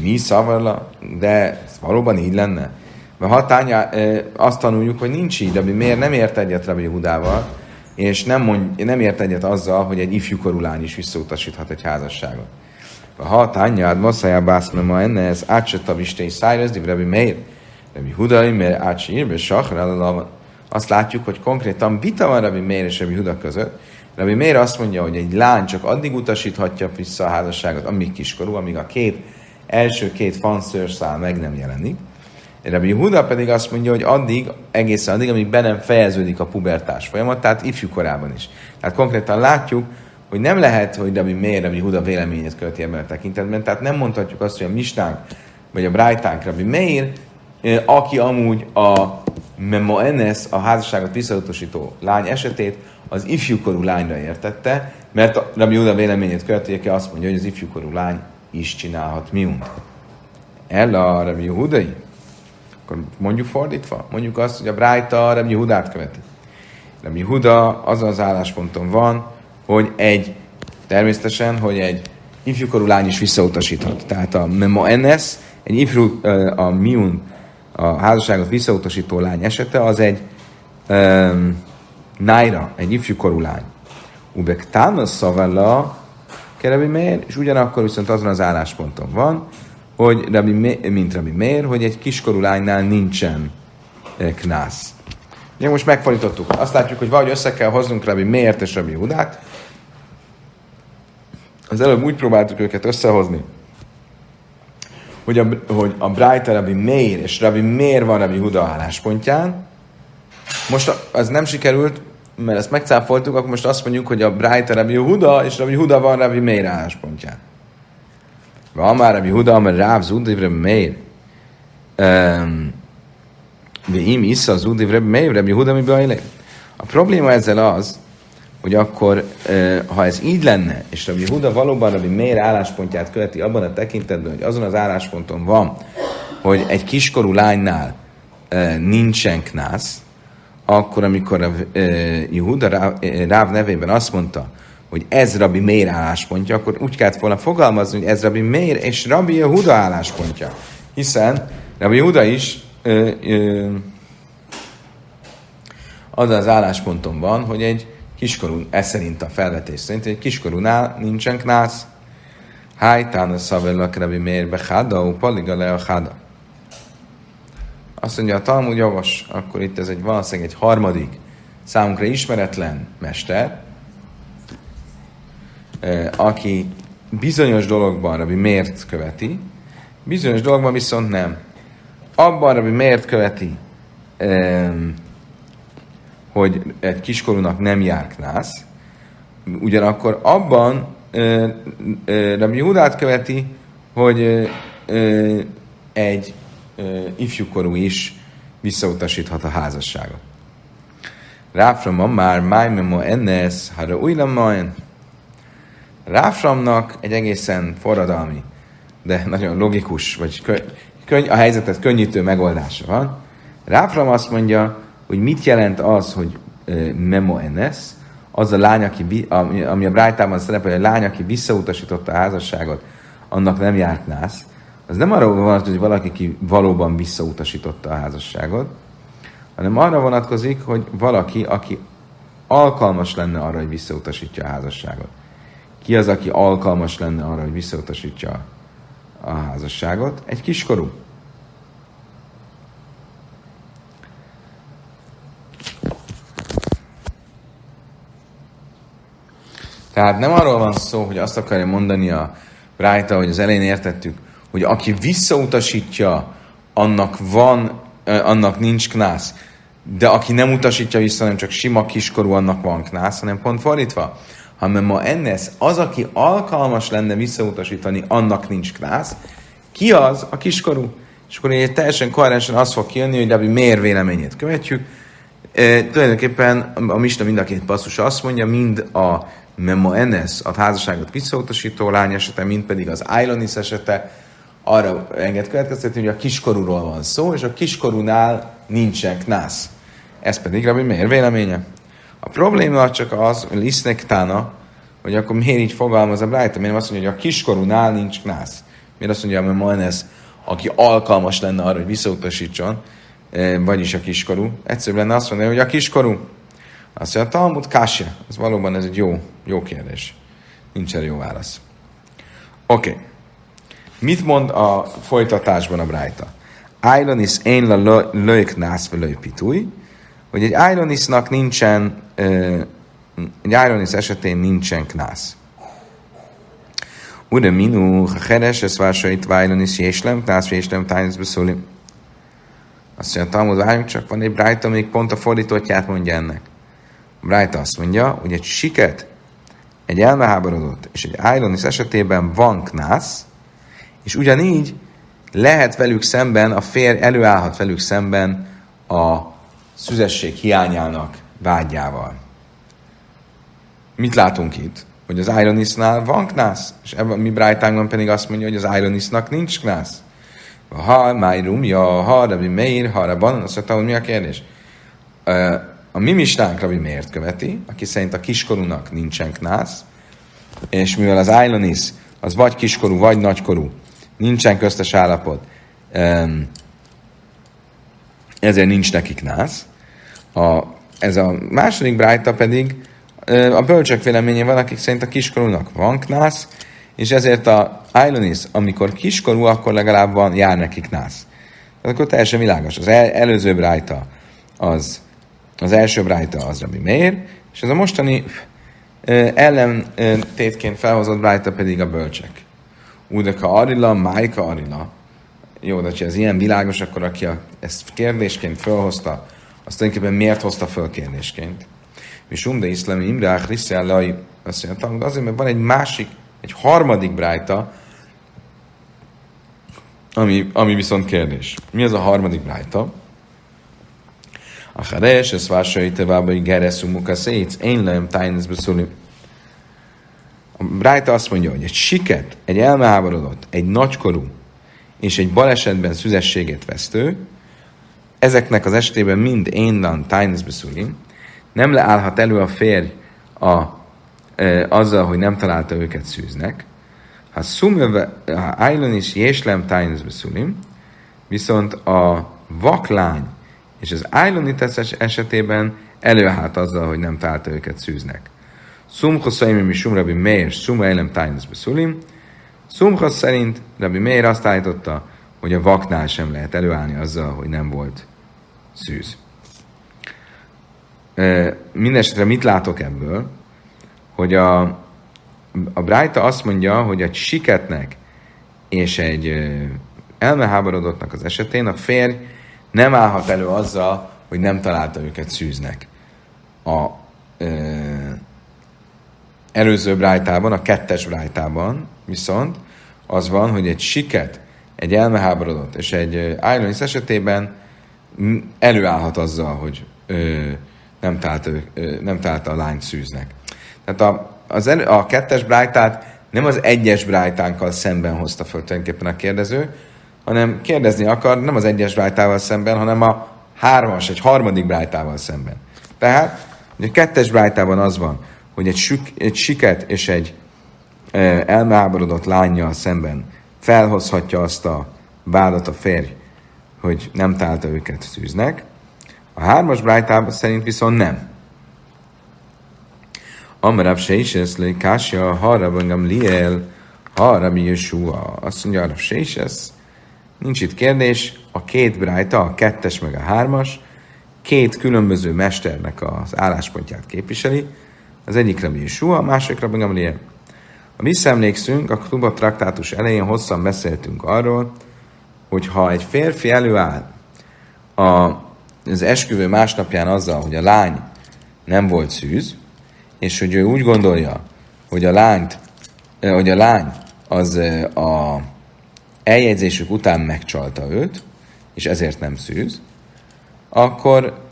[0.02, 0.90] Mi szavarla?
[1.20, 2.70] De ez valóban így lenne?
[3.20, 3.90] Ha tánya,
[4.36, 7.48] azt tanuljuk, hogy nincs így, de miért nem ért egyet Rabbi Hudával,
[7.96, 12.46] és nem, mond, nem ért egyet azzal, hogy egy ifjúkorú lány is visszautasíthat egy házasságot.
[13.18, 17.36] Ha tányád, masszájá bászna ma enne, ez átsett a vistény szájrez, de Rabbi Meir,
[17.98, 20.30] Rabbi Hudai, mert átsírbe, sahra,
[20.70, 23.80] azt látjuk, hogy konkrétan vita van Rabbi Meir és Rabbi Huda között.
[24.16, 28.54] Rabbi Meir azt mondja, hogy egy lány csak addig utasíthatja vissza a házasságot, amíg kiskorú,
[28.54, 29.18] amíg a két
[29.68, 31.96] első két fanszőrszál meg nem jelenik.
[32.64, 37.08] Rabbi Huda pedig azt mondja, hogy addig, egészen addig, amíg be nem fejeződik a pubertás
[37.08, 38.50] folyamat, tehát ifjú korában is.
[38.80, 39.86] Tehát konkrétan látjuk,
[40.30, 43.96] hogy nem lehet, hogy Rabbi miért Rabbi Huda véleményét követi ebben a tekintetben, tehát nem
[43.96, 45.18] mondhatjuk azt, hogy a mistánk
[45.72, 47.12] vagy a brájtánk Rabbi Meir,
[47.86, 49.24] aki amúgy a
[49.58, 52.78] Memoenes, a házasságot visszautasító lány esetét
[53.08, 57.92] az ifjúkorú lányra értette, mert Rabbi Huda véleményét követi, aki azt mondja, hogy az ifjúkorú
[57.92, 59.70] lány is csinálhat miunt.
[60.68, 61.94] El a Rabbi Hudai,
[62.84, 66.20] akkor mondjuk fordítva, mondjuk azt, hogy a Brájta Rabbi Hudát követi.
[67.04, 69.26] Rabbi Huda az az állásponton van,
[69.66, 70.34] hogy egy,
[70.88, 72.02] természetesen, hogy egy
[72.44, 74.06] ifjúkorú lány is visszautasíthat.
[74.06, 76.20] Tehát a Memo Enes, egy ifjú,
[76.56, 77.22] a Miun,
[77.80, 80.20] a házasságot visszautasító lány esete, az egy
[80.90, 81.64] um,
[82.18, 83.64] Naira, egy ifjúkorú lány.
[84.34, 85.98] Ubek Tánasz szavella,
[86.58, 89.48] Kerebi és ugyanakkor viszont azon az állásponton van,
[89.96, 90.52] hogy Rabbi,
[90.90, 93.52] mint Rabbi Mér, hogy egy kiskorú lánynál nincsen
[94.18, 94.94] eh, knász.
[95.60, 96.50] Ugye most megfordítottuk.
[96.58, 99.42] Azt látjuk, hogy valahogy össze kell hoznunk Rabbi Mért és Rabbi Hudát.
[101.70, 103.44] Az előbb úgy próbáltuk őket összehozni,
[105.28, 109.66] hogy a, hogy a Brájta Rabbi Meir és Rabbi Mér van Rabbi Huda álláspontján.
[110.70, 112.02] Most az nem sikerült,
[112.36, 116.00] mert ezt megcáfoltuk, akkor most azt mondjuk, hogy a Brájta Rabbi Huda és Rabbi Huda
[116.00, 117.38] van Rabbi Meir álláspontján.
[118.74, 120.96] Van már Rabbi Huda, mert Ráv Zudivre Meir.
[123.86, 125.84] De im issza az Zudivre Meir, Rabbi Huda mi.
[126.76, 128.00] A probléma ezzel az,
[128.62, 129.24] hogy akkor,
[129.86, 134.32] ha ez így lenne, és Rabbi Huda valóban Rabbi Meir álláspontját követi abban a tekintetben,
[134.32, 135.78] hogy azon az állásponton van,
[136.42, 137.96] hogy egy kiskorú lánynál
[138.80, 140.02] nincsen knász,
[140.66, 141.54] akkor, amikor a
[142.30, 144.48] Jehuda Ráv nevében azt mondta,
[144.90, 149.06] hogy ez Rabbi Meir álláspontja, akkor úgy kellett volna fogalmazni, hogy ez Rabbi Meir és
[149.06, 150.52] Rabbi Yehuda álláspontja.
[150.94, 153.70] Hiszen Rabbi Yehuda is ö, ö,
[156.12, 161.38] az az állásponton van, hogy egy kiskorú, ez szerint a felvetés szerint, egy kiskorúnál nincsen
[161.38, 161.86] knász.
[162.76, 166.12] Hájtán a szavellak Rabbi Meir bechada, u paliga le a hada.
[167.96, 171.20] Azt mondja a Talmud javas, akkor itt ez egy valószínűleg egy harmadik
[171.64, 173.62] számunkra ismeretlen mester,
[176.18, 176.70] aki
[177.10, 179.40] bizonyos dologban Rabbi miért követi,
[180.04, 181.38] bizonyos dologban viszont nem.
[182.16, 183.58] Abban Rabbi miért követi,
[186.38, 188.66] hogy egy kiskorúnak nem jár knász,
[189.60, 190.96] ugyanakkor abban
[192.38, 193.46] Rabbi Hudát követi,
[193.94, 194.50] hogy
[195.94, 196.34] egy
[197.16, 198.16] ifjúkorú is
[198.62, 200.20] visszautasíthat a házasságot.
[201.52, 204.66] Ráfra már májmemo ennes, ha újra majd,
[206.04, 208.44] Ráframnak egy egészen forradalmi,
[209.04, 210.42] de nagyon logikus, vagy
[211.06, 213.18] könny, a helyzetet könnyítő megoldása van.
[213.66, 216.38] Ráfram azt mondja, hogy mit jelent az, hogy
[216.96, 217.78] memo enes,
[218.32, 219.28] az a lány, aki,
[219.68, 222.84] ami a Brájtában szerepel, hogy a lány, aki visszautasította a házasságot,
[223.30, 224.46] annak nem járt nász.
[224.88, 228.70] Az nem arra van, hogy valaki, aki valóban visszautasította a házasságot,
[229.56, 231.80] hanem arra vonatkozik, hogy valaki, aki
[232.48, 235.08] alkalmas lenne arra, hogy visszautasítja a házasságot.
[235.84, 238.40] Ki az, aki alkalmas lenne arra, hogy visszautasítsa
[239.22, 240.22] a házasságot?
[240.26, 240.92] Egy kiskorú.
[249.98, 252.36] Tehát nem arról van szó, hogy azt akarja mondani a
[252.78, 254.18] Rájta, hogy az elején értettük,
[254.52, 256.34] hogy aki visszautasítja,
[256.74, 259.34] annak van, annak nincs knász,
[259.98, 264.18] de aki nem utasítja vissza, hanem csak sima kiskorú, annak van knász, hanem pont fordítva
[264.58, 269.16] hanem ma ennes, az, aki alkalmas lenne visszautasítani, annak nincs knász.
[269.72, 270.26] Ki az?
[270.30, 270.94] A kiskorú.
[271.30, 274.82] És akkor egy teljesen koherensen az fog kijönni, hogy Rabbi miért véleményét követjük.
[275.54, 279.28] E, tulajdonképpen a Mista mind a két passzus azt mondja, mind a
[279.60, 284.12] Memo Enes, a házasságot visszautasító lány esete, mind pedig az Ailonis esete,
[284.64, 289.70] arra enged következtetni, hogy a kiskorúról van szó, és a kiskorúnál nincsen knász.
[290.20, 291.66] Ez pedig Rabbi miért véleménye?
[292.20, 294.54] A probléma csak az, hogy lisznek tána,
[295.02, 298.64] hogy akkor miért így fogalmaz a Brájta, miért azt mondja, hogy a kiskorúnál nincs knász.
[298.98, 300.06] Miért azt mondja, hogy ez,
[300.46, 302.82] aki alkalmas lenne arra, hogy visszautasítson,
[303.60, 304.52] vagyis a kiskorú.
[304.64, 306.18] Egyszerűbb lenne azt mondani, hogy a kiskorú.
[307.00, 308.16] Azt mondja, a Talmud kásja.
[308.30, 310.16] Ez valóban ez egy jó, jó kérdés.
[310.74, 311.62] Nincs erre jó válasz.
[312.66, 312.90] Oké.
[312.90, 313.02] Okay.
[314.00, 316.28] Mit mond a folytatásban a Brájta?
[316.80, 319.68] Ailonis én la lők nász pitúj,
[320.32, 322.02] hogy egy Ailonisnak nincsen,
[323.42, 325.36] egy Ailonis esetén nincsen knász.
[327.30, 331.66] Ure minu, ha heres, ez vársait Ailonis jéslem, knász jéslem, tájnesz beszólim.
[332.96, 336.42] Azt mondja, Talmud, várjunk csak, van egy Brájta, még pont a fordítottját mondja ennek.
[337.28, 339.08] Brájta azt mondja, hogy egy siket,
[339.86, 343.26] egy elmeháborodott, és egy Ailonis esetében van knász,
[344.04, 344.76] és ugyanígy
[345.32, 348.48] lehet velük szemben, a férj előállhat velük szemben
[348.88, 349.18] a
[349.74, 352.14] szüzesség hiányának vágyával.
[353.96, 354.86] Mit látunk itt?
[355.06, 359.30] Hogy az Ironisnál van knász, és ebben mi Brájtánkban pedig azt mondja, hogy az Ironisnak
[359.30, 360.02] nincs knász.
[360.70, 364.44] Ha májrum, ja, ha Rabbi Meir, ha Rabban, azt mondta, hogy mi a kérdés?
[365.98, 369.86] A mi mistánk Rabbi Meir követi, aki szerint a kiskorúnak nincsen knász,
[370.70, 373.72] és mivel az Ironis az vagy kiskorú, vagy nagykorú,
[374.18, 375.44] nincsen köztes állapot,
[378.40, 379.66] ezért nincs nekik nász.
[380.34, 380.64] A,
[381.00, 382.76] ez a második brájta pedig
[383.52, 386.48] a bölcsök véleményén van, akik szerint a kiskorúnak van knász,
[386.96, 391.28] és ezért a Ailonis, amikor kiskorú, akkor legalább van, jár nekik nász.
[391.82, 392.78] Tehát akkor teljesen világos.
[392.78, 394.08] Az el, előző brájta
[394.58, 395.06] az,
[395.58, 398.24] az első brájta az Rabbi Meir, és ez a mostani
[399.34, 402.32] ellentétként felhozott brájta pedig a bölcsek.
[403.08, 404.90] Udeka Arila, Májka Arila.
[405.62, 409.28] Jó, de ha ez ilyen világos, akkor aki a, ezt kérdésként felhozta,
[409.64, 411.66] azt tulajdonképpen miért hozta föl kérdésként?
[412.28, 416.08] És Umde Iszlami Imrach Riszellai azt mondja, azért, mert van egy másik,
[416.42, 417.74] egy harmadik brájta,
[420.14, 421.56] ami, ami viszont kérdés.
[421.72, 422.94] Mi az a harmadik brájta?
[425.48, 428.88] Vásai tevábai gereszumuka szétsz, én leem tájnesz beszúlim.
[430.58, 434.28] A Brájta azt mondja, hogy egy siket, egy elmeháborodott, egy nagykorú
[435.00, 437.18] és egy balesetben szüzességét vesztő,
[438.20, 440.96] ezeknek az esetében mind éndan tájneszbeszulim,
[441.54, 442.94] nem leállhat elő a férj
[443.40, 443.62] a,
[444.36, 446.66] e, azzal, hogy nem találta őket szűznek.
[447.34, 450.60] Ha szumöve, ha ájlon is jéslem tájneszbeszulim,
[451.28, 453.24] viszont a vaklány
[453.80, 458.30] és az ájlonites esetében előállt azzal, hogy nem találta őket szűznek.
[458.90, 461.98] Szumcha Szaimi Misum Rabbi Meir Szuma Elem Tájnesz Beszulim.
[462.68, 465.08] Szumcha szerint Rabbi Meir azt állította,
[465.40, 468.06] hogy a vaknál sem lehet előállni azzal, hogy nem volt
[468.74, 469.18] szűz.
[471.72, 473.30] Mindenesetre mit látok ebből?
[474.16, 474.62] Hogy a,
[475.74, 477.96] a Brájta azt mondja, hogy egy siketnek
[478.70, 479.48] és egy
[480.18, 482.16] elmeháborodottnak az esetén a férj
[482.78, 485.88] nem állhat elő azzal, hogy nem találta őket szűznek.
[486.64, 486.86] A,
[489.52, 492.56] előző brájtában, a kettes brájtában viszont
[493.06, 494.40] az van, hogy egy siket,
[494.76, 496.14] egy elmeháborodott és egy
[496.56, 497.56] Ironis esetében
[498.60, 500.52] előállhat azzal, hogy ö,
[501.00, 503.34] nem, találta, ö, nem találta a lányt szűznek.
[503.86, 509.14] Tehát a, az elő, a kettes brájtát nem az egyes brájtánkkal szemben hozta föl tulajdonképpen
[509.14, 509.76] a kérdező,
[510.28, 515.56] hanem kérdezni akar nem az egyes brájtával szemben, hanem a hármas, egy harmadik brájtával szemben.
[515.98, 516.48] Tehát,
[516.80, 518.20] a kettes brájtában az van,
[518.54, 520.34] hogy egy, sük, egy siket és egy
[521.12, 523.26] e, elmáborodott lányjal szemben
[523.60, 524.88] felhozhatja azt a
[525.24, 526.16] vádat a férj,
[526.82, 528.64] hogy nem találta őket szűznek.
[529.34, 531.30] A hármas brájtában szerint viszont nem.
[533.60, 536.62] Amarab Seises le Kásja, Harab Liel,
[537.16, 538.38] Harab Yeshua.
[538.42, 539.52] Azt mondja Arab Seises,
[540.38, 543.80] nincs itt kérdés, a két brájta, a kettes meg a hármas,
[544.42, 547.66] két különböző mesternek az álláspontját képviseli,
[548.26, 550.20] az egyik Rabbi Yeshua, a másik Rabbi Gamliel.
[550.98, 554.72] Ha visszaemlékszünk, a Kluba traktátus elején hosszan beszéltünk arról,
[555.50, 557.12] hogy ha egy férfi előáll
[557.96, 558.04] a,
[558.86, 561.00] az esküvő másnapján azzal, hogy a lány
[561.66, 562.56] nem volt szűz,
[563.20, 564.42] és hogy ő úgy gondolja,
[564.90, 565.60] hogy a lányt,
[566.20, 566.92] eh, hogy a lány
[567.28, 568.42] az eh, a
[569.28, 571.24] eljegyzésük után megcsalta őt,
[571.74, 572.82] és ezért nem szűz,
[573.70, 574.46] akkor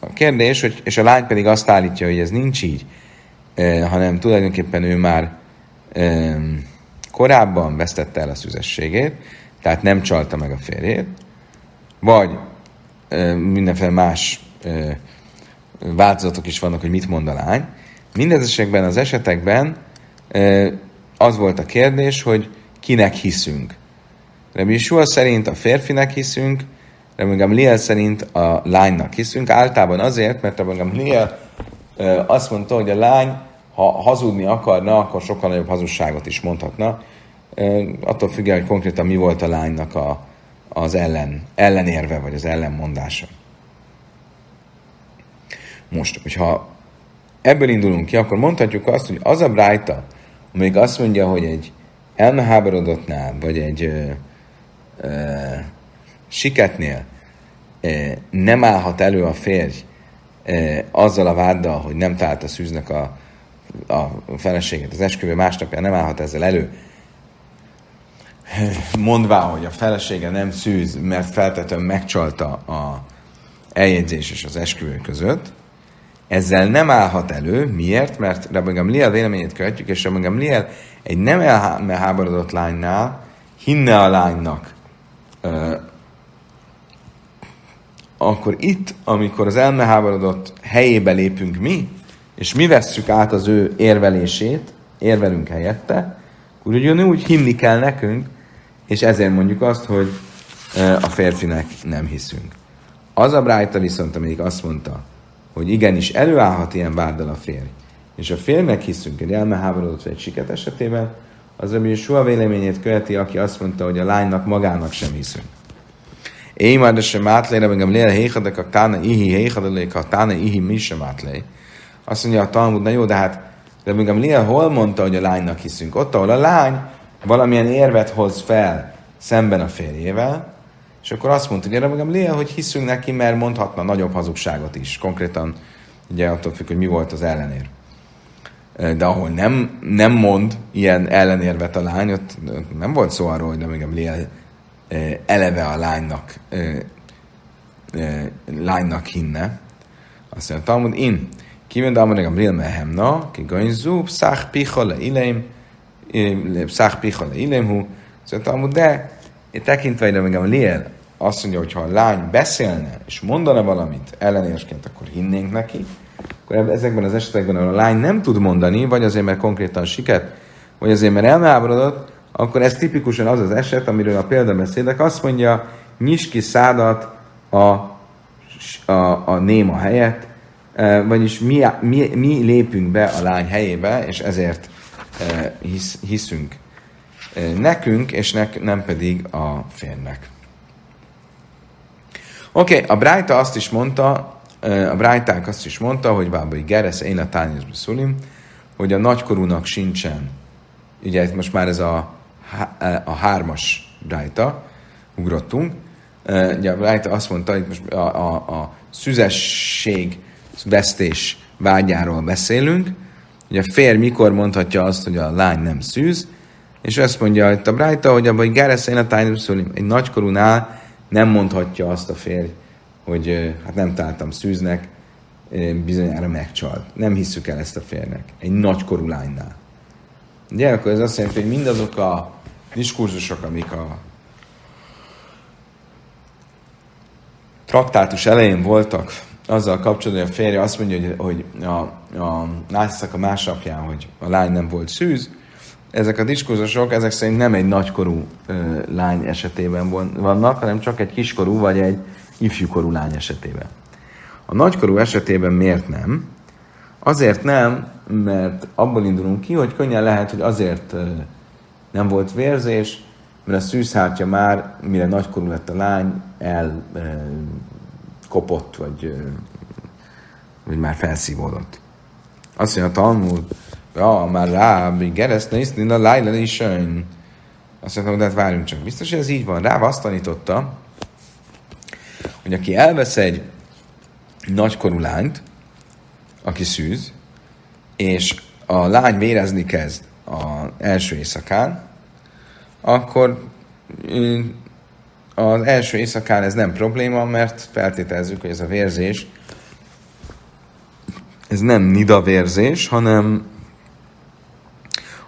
[0.00, 2.86] a kérdés, hogy, és a lány pedig azt állítja, hogy ez nincs így,
[3.88, 5.32] hanem tulajdonképpen ő már
[7.10, 9.12] korábban vesztette el a szüzességét,
[9.62, 11.06] tehát nem csalta meg a férjét,
[12.00, 12.30] vagy
[13.36, 14.44] mindenféle más
[15.78, 17.64] változatok is vannak, hogy mit mond a lány.
[18.14, 19.76] Mindezesekben az esetekben
[21.16, 23.80] az volt a kérdés, hogy kinek hiszünk.
[24.52, 26.60] Rabbi Yeshua szerint a férfinek hiszünk,
[27.16, 31.38] Rabbi Gamliel szerint a lánynak hiszünk, általában azért, mert Rabbi Gamliel
[32.26, 33.36] azt mondta, hogy a lány,
[33.74, 37.02] ha hazudni akarna, akkor sokkal nagyobb hazugságot is mondhatna.
[38.00, 40.26] Attól függően, hogy konkrétan mi volt a lánynak a,
[40.68, 43.26] az ellen, ellenérve, vagy az ellenmondása.
[45.88, 46.68] Most, hogyha
[47.42, 50.02] ebből indulunk ki, akkor mondhatjuk azt, hogy az a brájta,
[50.54, 51.72] amelyik azt mondja, hogy egy
[52.16, 53.92] elmeháborodottnál, vagy egy
[55.00, 55.08] ö,
[56.28, 57.04] siketnél
[58.30, 59.74] nem állhat elő a férj
[60.44, 63.16] ö, azzal a váddal, hogy nem talált a szűznek a,
[63.86, 66.72] a feleséget az esküvő másnapján nem állhat ezzel elő,
[68.98, 73.04] mondvá, hogy a felesége nem szűz, mert feltetően megcsalta a
[73.72, 75.52] eljegyzés és az esküvő között,
[76.28, 77.66] ezzel nem állhat elő.
[77.66, 78.18] Miért?
[78.18, 80.68] Mert Rabbi Gamliel véleményét követjük, és Rabbi Gamliel
[81.02, 83.20] egy nem elháborodott lánynál
[83.58, 84.74] hinne a lánynak,
[88.18, 91.88] akkor itt, amikor az elmeháborodott helyébe lépünk mi,
[92.34, 96.20] és mi vesszük át az ő érvelését, érvelünk helyette,
[96.58, 98.26] akkor ugyanúgy hinni kell nekünk,
[98.86, 100.10] és ezért mondjuk azt, hogy
[101.00, 102.54] a férfinek nem hiszünk.
[103.14, 105.02] Az a Brájta viszont, amelyik azt mondta,
[105.52, 107.66] hogy igenis előállhat ilyen várdal a férj,
[108.14, 111.14] és a férjnek hiszünk egy elmeháborodott vagy egy siket esetében,
[111.56, 115.44] az, ami soha véleményét követi, aki azt mondta, hogy a lánynak magának sem hiszünk.
[116.54, 120.32] Én már de sem átlére, meg a léle héjadek a tána ihi héjadek a tána
[120.32, 121.42] ihi mi sem átlé.
[122.04, 123.50] Azt mondja a Talmud, na jó, de hát
[123.84, 125.96] de még hol mondta, hogy a lánynak hiszünk?
[125.96, 126.80] Ott, ahol a lány
[127.24, 130.54] valamilyen érvet hoz fel szemben a férjével,
[131.02, 134.98] és akkor azt mondta, hogy Léa, hogy hiszünk neki, mert mondhatna nagyobb hazugságot is.
[134.98, 135.54] Konkrétan
[136.10, 137.68] ugye attól függ, hogy mi volt az ellenér.
[138.76, 142.36] De ahol nem, nem mond ilyen ellenérvet a lány, ott
[142.78, 144.14] nem volt szó arról, hogy még Léa
[145.26, 146.34] eleve a lánynak,
[148.46, 149.60] lánynak hinne.
[150.28, 151.28] Azt mondja, Talmud, in,
[151.66, 155.44] kimen Amar Gamliel mehemna, ki goinzu, pszach picha le ileim,
[156.64, 157.86] pszach picha le ileim hu,
[158.22, 159.18] szóval Talmud, de
[159.64, 164.16] tekintve ide meg a Liel azt mondja, hogy ha a lány beszélne és mondana valamit
[164.18, 165.86] ellenérként, akkor hinnénk neki,
[166.16, 170.34] akkor ezekben az esetekben, ahol a lány nem tud mondani, vagy azért, mert konkrétan siket,
[170.78, 175.68] vagy azért, mert elmeháborodott, akkor ez tipikusan az az eset, amiről a példabeszédek azt mondja,
[175.98, 177.08] nyis ki szádat
[177.50, 177.56] a,
[178.92, 180.26] a, a néma helyett,
[180.74, 184.68] e, vagyis mi, mi, mi lépünk be a lány helyébe, és ezért
[185.20, 186.54] e, hisz, hiszünk
[187.58, 190.28] nekünk, és nek, nem pedig a férnek.
[192.52, 197.00] Oké, okay, a Brájta azt is mondta, a Brájták azt is mondta, hogy Bábai Geresz,
[197.00, 198.16] én a Tányos Szulim,
[198.76, 200.30] hogy a nagykorúnak sincsen,
[201.04, 202.14] ugye itt most már ez a,
[203.04, 204.64] a hármas Brájta,
[205.14, 205.72] ugrottunk,
[206.58, 210.18] ugye a Brájta azt mondta, hogy most a, a, a szüzesség
[210.64, 212.88] vesztés vágyáról beszélünk,
[213.48, 216.26] hogy a férj mikor mondhatja azt, hogy a lány nem szűz,
[216.82, 221.28] és azt mondja itt a Brájta, hogy abban, hogy Gereszén a Tájnuszolim, egy nagykorúnál nem
[221.28, 222.48] mondhatja azt a férj,
[223.04, 224.88] hogy hát nem találtam szűznek,
[225.84, 226.94] bizonyára megcsalt.
[226.94, 228.22] Nem hisszük el ezt a férnek.
[228.38, 229.54] Egy nagykorú lánynál.
[230.50, 232.32] Ugye, akkor ez azt jelenti, hogy mindazok a
[232.74, 233.98] diskurzusok, amik a
[237.64, 239.12] traktátus elején voltak,
[239.46, 242.48] azzal kapcsolatban, hogy a férje azt mondja, hogy, hogy a, a,
[243.12, 245.30] a másnapján, hogy a lány nem volt szűz,
[245.90, 248.54] ezek a diskurzusok, ezek szerint nem egy nagykorú ö,
[248.94, 251.98] lány esetében vannak, hanem csak egy kiskorú vagy egy
[252.42, 253.66] ifjúkorú lány esetében.
[254.46, 256.28] A nagykorú esetében miért nem?
[256.98, 260.94] Azért nem, mert abból indulunk ki, hogy könnyen lehet, hogy azért
[261.90, 263.04] nem volt vérzés,
[263.44, 266.22] mert a szűzhártya már, mire nagykorú lett a lány,
[268.28, 269.14] elkopott, vagy,
[270.64, 271.80] vagy már felszívódott.
[272.56, 273.44] Azt mondja a Talmud,
[273.94, 276.60] Ja, már rá, gereszt nézni, a lájlen is.
[277.80, 278.78] Azt mondtam, de hát várjunk csak.
[278.78, 279.62] Biztos, hogy ez így van.
[279.62, 280.72] Rá azt tanította,
[282.52, 283.42] hogy aki elvesz egy
[284.46, 285.42] nagykorú lányt,
[286.42, 287.12] aki szűz,
[287.96, 288.34] és
[288.66, 291.82] a lány vérezni kezd az első éjszakán,
[292.80, 293.44] akkor
[295.34, 299.26] az első éjszakán ez nem probléma, mert feltételezzük, hogy ez a vérzés
[301.48, 303.46] ez nem nida vérzés, hanem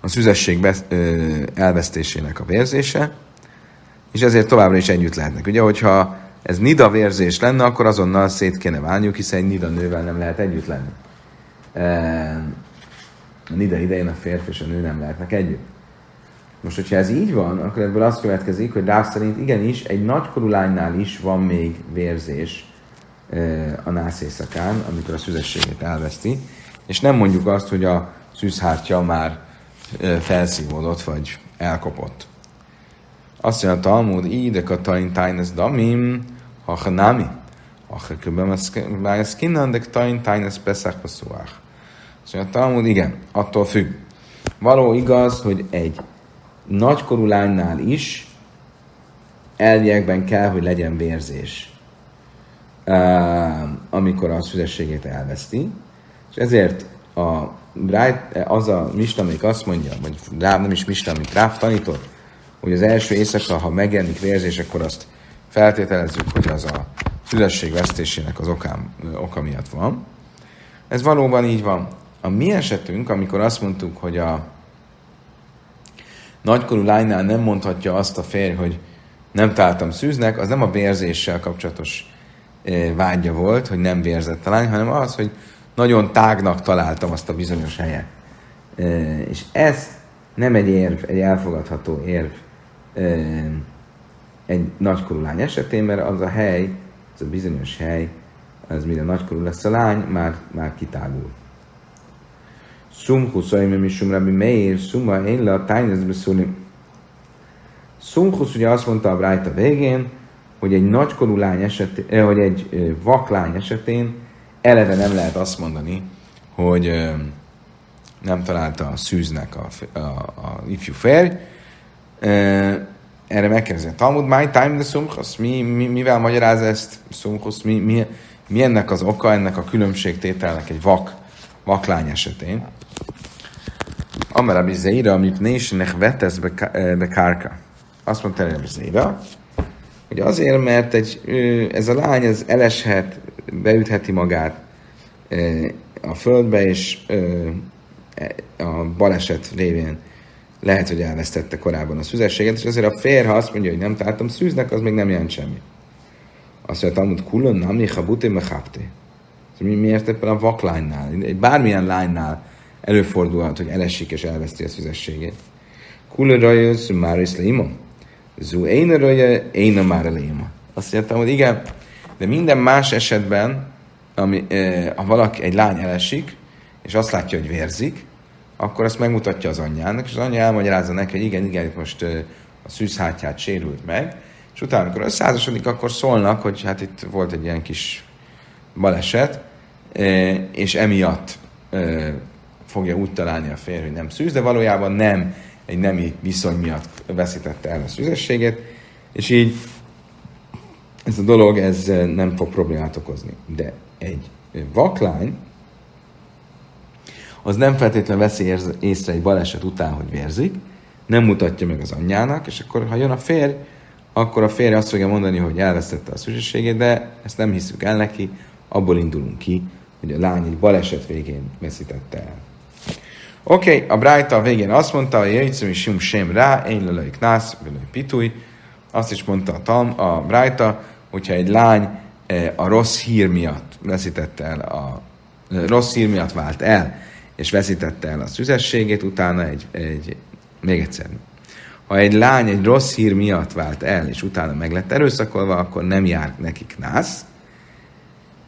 [0.01, 0.67] a szüzesség
[1.55, 3.13] elvesztésének a vérzése,
[4.13, 5.47] és ezért továbbra is együtt lehetnek.
[5.47, 10.03] Ugye, hogyha ez nida vérzés lenne, akkor azonnal szét kéne válniuk, hiszen egy nida nővel
[10.03, 10.91] nem lehet együtt lenni.
[13.51, 15.65] A nida idején a férfi és a nő nem lehetnek együtt.
[16.61, 20.49] Most, hogyha ez így van, akkor ebből az következik, hogy Ráv szerint igenis egy nagykorú
[20.49, 22.73] lánynál is van még vérzés
[23.85, 26.39] a nász éjszakán, amikor a szüzességét elveszti,
[26.87, 29.39] és nem mondjuk azt, hogy a szűzhártya már
[30.21, 32.27] felszívódott, vagy elkopott.
[33.41, 36.25] Azt mondja a Talmud, ide katain tájnesz damim,
[36.65, 37.27] ha hanami.
[37.89, 38.53] Ha köbben
[39.03, 39.79] ez kinnan, de
[40.23, 41.51] tájnesz beszák passzuák.
[42.25, 43.93] Azt mondja a Talmud, igen, attól függ.
[44.59, 46.01] Való igaz, hogy egy
[46.67, 48.29] nagykorú lánynál is
[49.57, 51.73] elviekben kell, hogy legyen vérzés,
[53.91, 55.71] amikor a szüzességét elveszti,
[56.31, 56.85] és ezért
[57.15, 57.53] a,
[58.45, 62.09] az a Mista, amelyik azt mondja, vagy rá, nem is Mista, amit Ráf tanított,
[62.61, 65.07] hogy az első éjszaka, ha megjelenik vérzés, akkor azt
[65.55, 66.87] feltételezzük, hogy az a
[67.27, 70.05] szülesség vesztésének az okám, oka miatt van.
[70.89, 71.89] Ez valóban így van.
[72.21, 74.47] A mi esetünk, amikor azt mondtuk, hogy a
[76.43, 78.79] nagykorú lánynál nem mondhatja azt a férj, hogy
[79.33, 82.11] nem találtam szűznek, az nem a vérzéssel kapcsolatos
[82.63, 85.31] eh, vágya volt, hogy nem vérzett a lány, hanem az, hogy
[85.75, 88.07] nagyon tágnak találtam azt a bizonyos helyet.
[88.77, 89.89] Eh, és ez
[90.35, 92.31] nem egy érv, egy elfogadható érv
[92.95, 93.45] eh,
[94.47, 96.71] egy nagykorú lány esetén, mert az a hely,
[97.15, 98.09] az a bizonyos hely,
[98.67, 101.31] az mire nagykorú lesz a lány, már, már kitágul.
[102.93, 106.57] Szumchusz, mi misum rabbi meir, szumma én le a tájnez beszúlim.
[108.01, 110.09] Szumchusz ugye azt mondta a Brájta végén,
[110.59, 114.15] hogy egy nagykorú lány esetén, eh, hogy egy eh, vaklány esetén
[114.61, 116.03] eleve nem lehet azt mondani,
[116.55, 117.15] hogy eh,
[118.23, 121.31] nem találta a szűznek a, a, a ifjú férj.
[123.29, 127.79] Erre megkérdezi a Talmud, my time the szumchusz, mi, mi, mivel magyaráz ezt szumchusz, mi,
[127.79, 128.07] mi,
[128.49, 131.15] mi ennek az oka, ennek a különbségtételnek egy vak,
[131.65, 132.67] vaklány esetén?
[134.33, 137.53] Amara Bizeira, amit Nésnek vetesz be kárka.
[138.05, 139.21] Azt mondta erre Bizeira,
[140.09, 141.21] hogy azért, mert egy,
[141.73, 143.21] ez a lány ez eleshet,
[143.53, 144.61] beütheti magát
[146.03, 149.99] a földbe, és e, a baleset révén
[150.65, 153.97] lehet, hogy elvesztette korábban a szüzességet, és azért a férj, ha azt mondja, hogy nem
[153.97, 155.61] találtam szűznek, az még nem jelent semmi.
[156.67, 158.89] Azt mondja, hogy kulon nem néha buté mechapté.
[159.59, 162.47] Miért ebben a vaklánynál, egy bármilyen lánynál
[162.81, 165.35] előfordulhat, hogy elesik és elveszti a szüzességét.
[166.09, 167.67] Kula raja, már is leima.
[168.39, 170.51] Zu éne raja, éne már leima.
[170.75, 171.63] Azt mondtam, hogy igen,
[172.19, 173.73] de minden más esetben,
[174.15, 176.37] ami, eh, ha valaki, egy lány elesik,
[176.83, 178.05] és azt látja, hogy vérzik,
[178.57, 182.03] akkor azt megmutatja az anyjának, és az anyja elmagyarázza neki, hogy igen, igen, most
[182.63, 184.17] a szűzhátját sérült meg,
[184.55, 188.05] és utána, amikor összeházasodik, akkor szólnak, hogy hát itt volt egy ilyen kis
[188.77, 189.41] baleset,
[190.53, 191.39] és emiatt
[192.67, 195.35] fogja úgy találni a férj, hogy nem szűz, de valójában nem
[195.65, 198.59] egy nemi viszony miatt veszítette el a szűzességet,
[199.13, 199.55] és így
[201.05, 201.85] ez a dolog ez
[202.15, 203.31] nem fog problémát okozni.
[203.47, 204.31] De egy
[204.73, 205.37] vaklány,
[207.47, 210.55] az nem feltétlenül veszi észre egy baleset után, hogy vérzik,
[211.07, 213.53] nem mutatja meg az anyjának, és akkor, ha jön a férj,
[214.13, 217.97] akkor a férj azt fogja mondani, hogy elvesztette a szűzességét, de ezt nem hiszük el
[217.97, 218.31] neki,
[218.69, 219.63] abból indulunk ki,
[220.01, 222.35] hogy a lány egy baleset végén veszítette el.
[223.43, 226.85] Oké, okay, a Brájta a végén azt mondta, hogy jöjjtszöm is sum sem rá, én
[226.85, 228.33] lelőj knász, lelőj pitúj.
[228.91, 231.89] Azt is mondta a, Talm, a Brájta, hogyha egy lány
[232.27, 235.01] eh, a rossz hír miatt veszítette el a
[235.51, 236.99] eh, rossz hír miatt vált el,
[237.37, 240.17] és veszítette el a szüzességét, utána egy, egy
[240.61, 241.07] még egyszer,
[241.87, 245.85] ha egy lány egy rossz hír miatt vált el, és utána meg lett erőszakolva, akkor
[245.85, 247.25] nem jár nekik nász.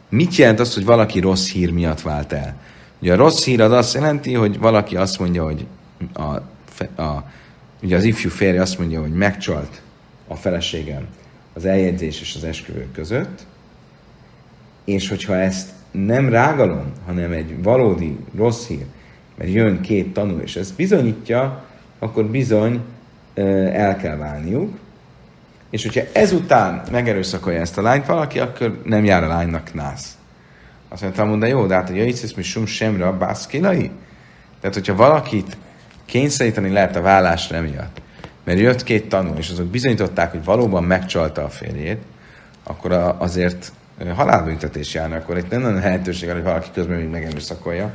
[0.09, 2.55] Mit jelent az, hogy valaki rossz hír miatt vált el?
[2.99, 5.65] Ugye a rossz hír az azt jelenti, hogy valaki azt mondja, hogy
[6.13, 6.35] a,
[7.01, 7.31] a,
[7.81, 9.81] ugye az ifjú férje azt mondja, hogy megcsalt
[10.27, 11.07] a feleségem
[11.53, 13.45] az eljegyzés és az esküvő között,
[14.85, 15.69] és hogyha ezt
[16.05, 18.85] nem rágalom, hanem egy valódi rossz hír,
[19.37, 21.63] mert jön két tanú, és ezt bizonyítja,
[21.99, 22.81] akkor bizony
[23.73, 24.77] el kell válniuk.
[25.69, 30.17] És hogyha ezután megerőszakolja ezt a lányt valaki, akkor nem jár a lánynak nász.
[30.89, 33.91] Azt mondta, mondta, jó, de hát a jaicis mi sum semre a bászkilai.
[34.59, 35.57] Tehát, hogyha valakit
[36.05, 38.01] kényszeríteni lehet a vállásra emiatt,
[38.43, 42.01] mert jött két tanú, és azok bizonyították, hogy valóban megcsalta a férjét,
[42.63, 43.71] akkor azért
[44.15, 47.93] halálbüntetés járna, akkor itt nem lenne lehetőség, hogy valaki közben még megerőszakolja.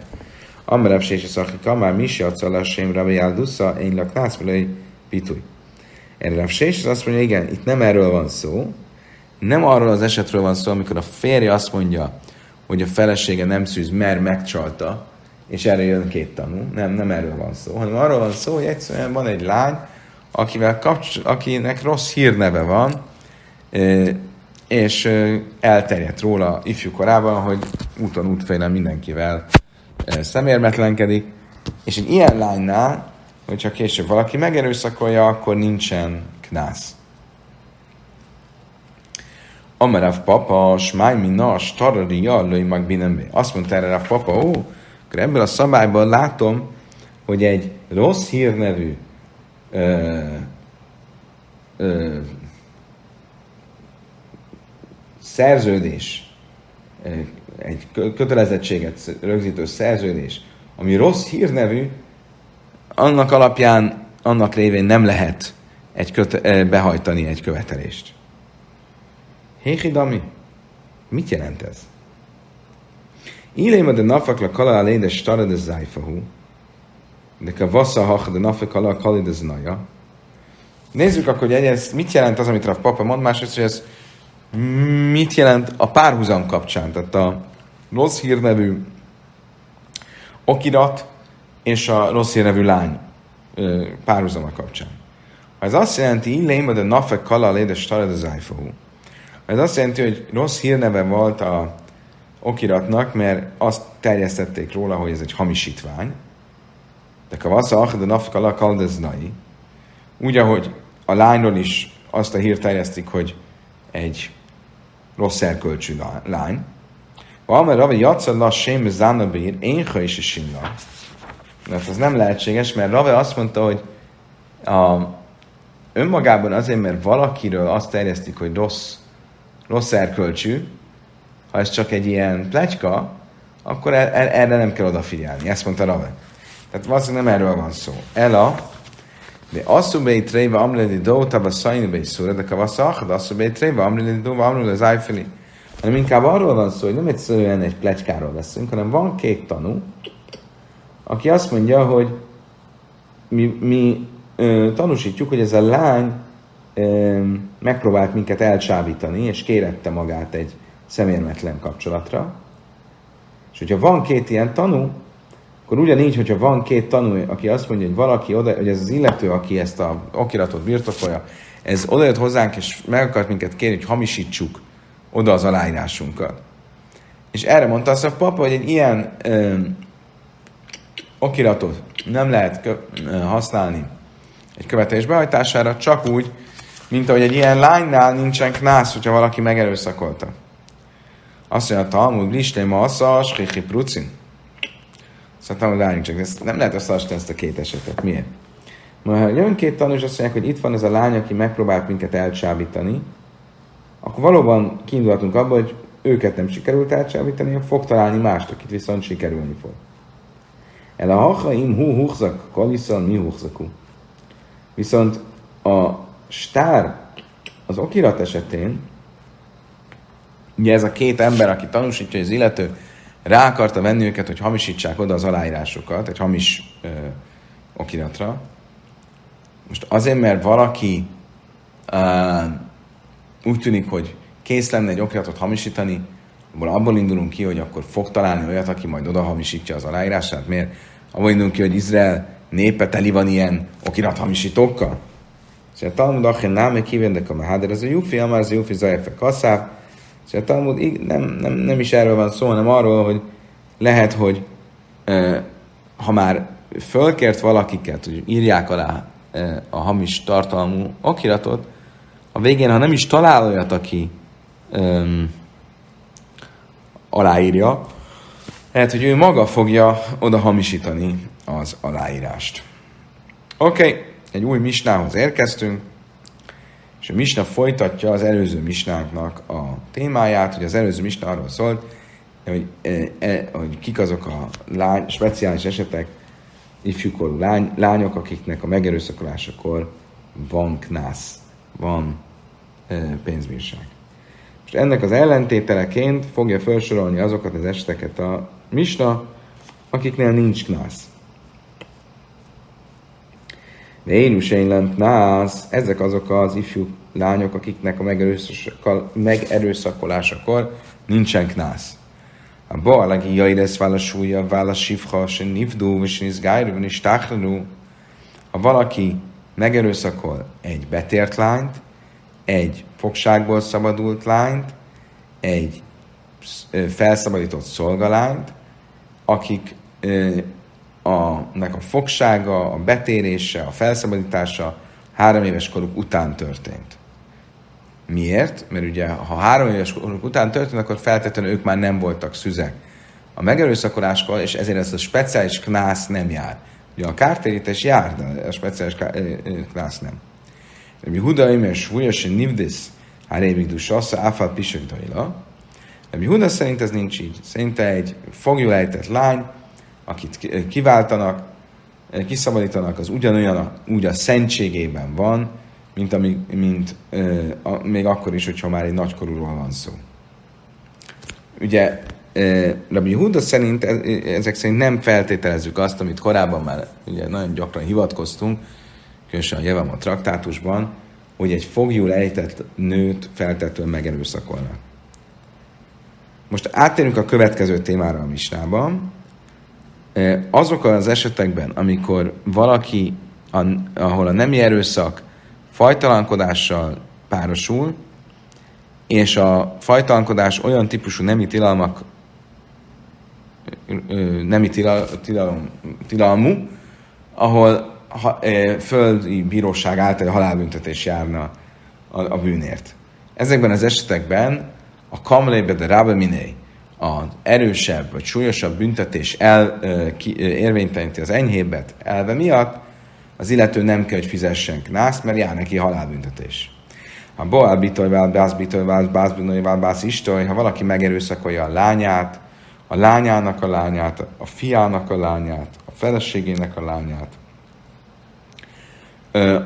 [0.65, 4.39] Amerebb sési szakika, már mi se adsz sem rabbi áldusza, én laknász,
[5.09, 5.43] pitúj.
[6.19, 8.73] Erre a sés azt mondja, igen, itt nem erről van szó,
[9.39, 12.13] nem arról az esetről van szó, amikor a férje azt mondja,
[12.67, 15.07] hogy a felesége nem szűz, mert megcsalta,
[15.49, 16.69] és erre jön két tanú.
[16.75, 19.77] Nem, nem erről van szó, hanem arról van szó, hogy egyszerűen van egy lány,
[20.31, 23.03] akivel kapcs- akinek rossz hírneve van,
[24.73, 25.11] és
[25.61, 27.59] elterjedt róla ifjú korában, hogy
[27.99, 29.47] úton útfélen mindenkivel
[30.21, 31.25] szemérmetlenkedik,
[31.85, 33.13] és egy ilyen lánynál,
[33.49, 36.97] hogyha később valaki megerőszakolja, akkor nincsen knász.
[39.79, 43.27] Amarav papa, smáj minna, starari jallói mag binembe.
[43.31, 44.51] Azt mondta erre a papa, ó,
[45.07, 46.71] akkor ebből a szabályból látom,
[47.25, 48.97] hogy egy rossz hírnevű
[49.71, 50.19] ö,
[51.77, 52.19] ö,
[55.35, 56.31] szerződés,
[57.59, 60.41] egy kötelezettséget rögzítő szerződés,
[60.77, 61.91] ami rossz hírnevű,
[62.89, 65.55] annak alapján, annak révén nem lehet
[65.93, 68.13] egy köte- behajtani egy követelést.
[69.63, 70.21] Héhidami?
[71.09, 71.79] Mit jelent ez?
[73.55, 76.21] Ilém de nafak kala a léde stara de zájfahu,
[77.39, 79.79] de ka vassza hach de nafak kala a de.
[80.93, 83.83] Nézzük akkor, hogy ez mit jelent az, amit a papa mond, másrészt, hogy ez
[85.11, 87.45] mit jelent a párhuzam kapcsán, tehát a
[87.93, 88.85] rossz hírnevű
[90.45, 91.07] okirat
[91.63, 92.99] és a rossz hírnevű lány
[94.05, 94.89] párhuzama kapcsán.
[95.59, 98.69] Ez azt jelenti, illéma de nafek kala léde stara de zájfahu,
[99.47, 101.75] ez azt jelenti, hogy rossz hírneve volt a
[102.41, 106.13] okiratnak, mert azt terjesztették róla, hogy ez egy hamisítvány.
[107.29, 109.33] De kavasza de nafkala kaldeznai.
[110.19, 110.75] Úgy, ahogy
[111.05, 113.37] a lányról is azt a hírt terjesztik, hogy
[113.91, 114.31] egy
[115.17, 116.65] rossz erkölcsű lány.
[117.47, 120.61] Valami Ravi Jatszad lass sem zánabír, én is is sinna.
[121.71, 123.83] Mert ez nem lehetséges, mert Rave azt mondta, hogy
[124.65, 124.97] a,
[125.93, 128.95] önmagában azért, mert valakiről azt terjesztik, hogy rossz
[129.69, 130.67] rossz erkölcsű,
[131.51, 133.13] ha ez csak egy ilyen pletyka,
[133.63, 135.49] akkor er, er, erre nem kell odafigyelni.
[135.49, 136.13] Ezt mondta Rave.
[136.71, 137.93] Tehát valószínűleg nem erről van szó.
[138.13, 138.71] Ela,
[139.53, 144.21] de asszubei tréva amreli do, tava szajni bei szúra, de kavaszach, de asszubei tréva amreli
[144.21, 145.27] do, amreli az ájfeli.
[145.81, 149.83] Hanem inkább arról van szó, hogy nem egyszerűen egy pletykáról beszélünk, hanem van két tanú,
[151.03, 152.09] aki azt mondja, hogy
[153.29, 156.13] mi, mi ö, tanúsítjuk, hogy ez a lány
[157.59, 160.55] megpróbált minket elcsábítani, és kérette magát egy
[160.87, 162.35] szemérmetlen kapcsolatra.
[163.53, 164.91] És hogyha van két ilyen tanú,
[165.73, 168.89] akkor ugyanígy, hogyha van két tanú, aki azt mondja, hogy valaki oda, hogy ez az
[168.89, 171.25] illető, aki ezt a okiratot birtokolja,
[171.63, 174.61] ez odajött hozzánk, és meg akart minket kérni, hogy hamisítsuk
[175.11, 176.43] oda az aláírásunkat.
[177.31, 179.55] És erre mondta azt a papa, hogy egy ilyen ö,
[181.19, 183.85] okiratot nem lehet kö- használni
[184.57, 186.33] egy követés behajtására, csak úgy,
[186.89, 190.27] mint ahogy egy ilyen lánynál nincsen knász, hogyha valaki megerőszakolta.
[191.49, 194.21] Azt mondja, a Talmud, Blistém, ma assza, Schichi Prucin.
[195.43, 198.03] Szóval várjunk csak, ezt nem lehet összehasonlítani ezt a két esetet.
[198.03, 198.27] Miért?
[199.03, 201.35] Mert ha jön két tanú, és azt mondják, hogy itt van ez a lány, aki
[201.35, 203.01] megpróbált minket elcsábítani,
[204.01, 209.57] akkor valóban kiindulhatunk abból, hogy őket nem sikerült elcsábítani, fog találni mást, akit viszont sikerülni
[209.61, 209.71] fog.
[210.97, 213.69] El a hachaim hu huchzak, kaliszon mi huchzakú.
[214.75, 215.21] Viszont
[215.63, 215.91] a
[216.29, 217.01] stár
[217.67, 218.81] az okirat esetén,
[220.55, 222.77] ugye ez a két ember, aki tanúsítja, hogy az illető
[223.23, 226.89] rá akarta venni őket, hogy hamisítsák oda az aláírásokat, egy hamis ö,
[227.77, 228.41] okiratra.
[229.69, 231.07] Most azért, mert valaki
[231.93, 231.99] ö,
[233.45, 236.01] úgy tűnik, hogy kész lenne egy okiratot hamisítani,
[236.55, 240.49] abból, abból indulunk ki, hogy akkor fog találni olyat, aki majd oda hamisítja az aláírását.
[240.49, 240.75] Miért?
[241.11, 244.99] Abból indulunk ki, hogy Izrael népe teli van ilyen okirathamisítókkal.
[245.73, 248.75] Szóval a Talmud achin náme kívendek a meháder, ez a Jufi, amár az a Jufi
[248.75, 249.69] zajefe kaszáv.
[250.25, 253.21] Szóval a Talmud nem, nem, nem is erről van szó, hanem arról, hogy
[253.79, 254.45] lehet, hogy
[255.97, 256.49] ha már
[256.81, 259.07] fölkért valakiket, hogy írják alá
[259.71, 261.67] a hamis tartalmú okiratot,
[262.33, 264.11] a végén, ha nem is talál olyat, aki
[264.73, 265.03] e,
[267.11, 267.87] aláírja,
[268.73, 272.63] lehet, hogy ő maga fogja oda hamisítani az aláírást.
[273.59, 275.81] Oké, okay egy új misnához érkeztünk,
[277.03, 281.97] és a misna folytatja az előző misnáknak a témáját, hogy az előző misna arról szólt,
[282.45, 286.07] hogy, e, e, hogy kik azok a lány, speciális esetek,
[286.83, 289.93] ifjúkorú lány, lányok, akiknek a megerőszakolásakor
[290.33, 291.39] van knász,
[291.77, 292.17] van
[292.87, 293.87] e, pénzbírság.
[294.63, 299.25] Most ennek az ellentételeként fogja felsorolni azokat az eseteket a misna,
[299.91, 301.12] akiknél nincs knász.
[304.05, 308.03] Vénusein nász, ezek azok az ifjú lányok, akiknek a
[309.13, 310.77] megerőszakolásakor
[311.07, 311.97] nincsen knász.
[312.67, 317.65] A Boalagi Jairesz vála súlya, vála sivha, se nivdú, és nizgájru, és táhlú.
[318.51, 319.17] Ha valaki
[319.55, 321.81] megerőszakol egy betért lányt,
[322.45, 324.75] egy fogságból szabadult lányt,
[325.41, 325.83] egy
[326.89, 328.53] felszabadított szolgalányt,
[329.25, 329.75] akik
[331.03, 334.77] a, nek a fogsága, a betérése, a felszabadítása
[335.13, 336.97] három éves koruk után történt.
[338.07, 338.65] Miért?
[338.71, 342.75] Mert ugye, ha három éves koruk után történt, akkor feltétlenül ők már nem voltak szüzek.
[343.35, 346.57] A megerőszakoláskor, és ezért ez a speciális knász nem jár.
[346.97, 348.97] Ugye a kártérítés jár, de a speciális
[349.73, 350.21] knász nem.
[351.05, 352.77] Rabbi Huda Imer Svújas Nivdis
[353.29, 355.35] Hárévig Dusassa Áfal Pisek Daila.
[356.11, 357.39] Rabbi Huda szerint ez nincs így.
[357.43, 359.45] Szerinte egy fogjulejtett lány,
[360.13, 361.43] akit kiváltanak,
[362.27, 365.51] kiszabadítanak, az ugyanolyan, úgy a szentségében van,
[365.95, 369.93] mint, ami, mint ö, a, még akkor is, hogyha már egy nagykorúról van szó.
[371.61, 372.03] Ugye
[372.91, 373.85] Rabbi Huda szerint,
[374.25, 378.59] ezek szerint nem feltételezzük azt, amit korábban már ugye nagyon gyakran hivatkoztunk,
[379.27, 380.91] különösen a Jevam a traktátusban,
[381.37, 384.77] hogy egy fogjul ejtett nőt feltétlenül megerőszakolnak.
[386.49, 389.12] Most áttérünk a következő témára a misnában.
[390.51, 393.13] Azok az esetekben, amikor valaki,
[393.95, 395.23] ahol a nemi erőszak
[395.71, 396.99] fajtalankodással
[397.29, 397.95] párosul,
[399.07, 402.01] és a fajtalankodás olyan típusú nemi tilalmak,
[404.43, 404.69] nemi
[405.23, 405.69] tilalom,
[406.07, 406.69] tilalmú,
[407.35, 408.39] ahol ha,
[408.81, 411.51] földi bíróság által halálbüntetés járna
[412.11, 412.95] a, a bűnért.
[413.35, 414.71] Ezekben az esetekben
[415.09, 416.55] a kamlébe de rábe miné,
[417.03, 419.81] az erősebb vagy súlyosabb büntetés el,
[420.17, 420.65] ki,
[421.21, 422.77] az enyhébbet elve miatt,
[423.37, 426.71] az illető nem kell, hogy fizessen knászt, mert jár neki halálbüntetés.
[427.37, 432.41] Ha boál bitojvál, bász bitojvál, bász bitojvál, bász istoj, ha valaki megerőszakolja a lányát,
[432.87, 437.29] a lányának a lányát, a fiának a lányát, a feleségének a lányát,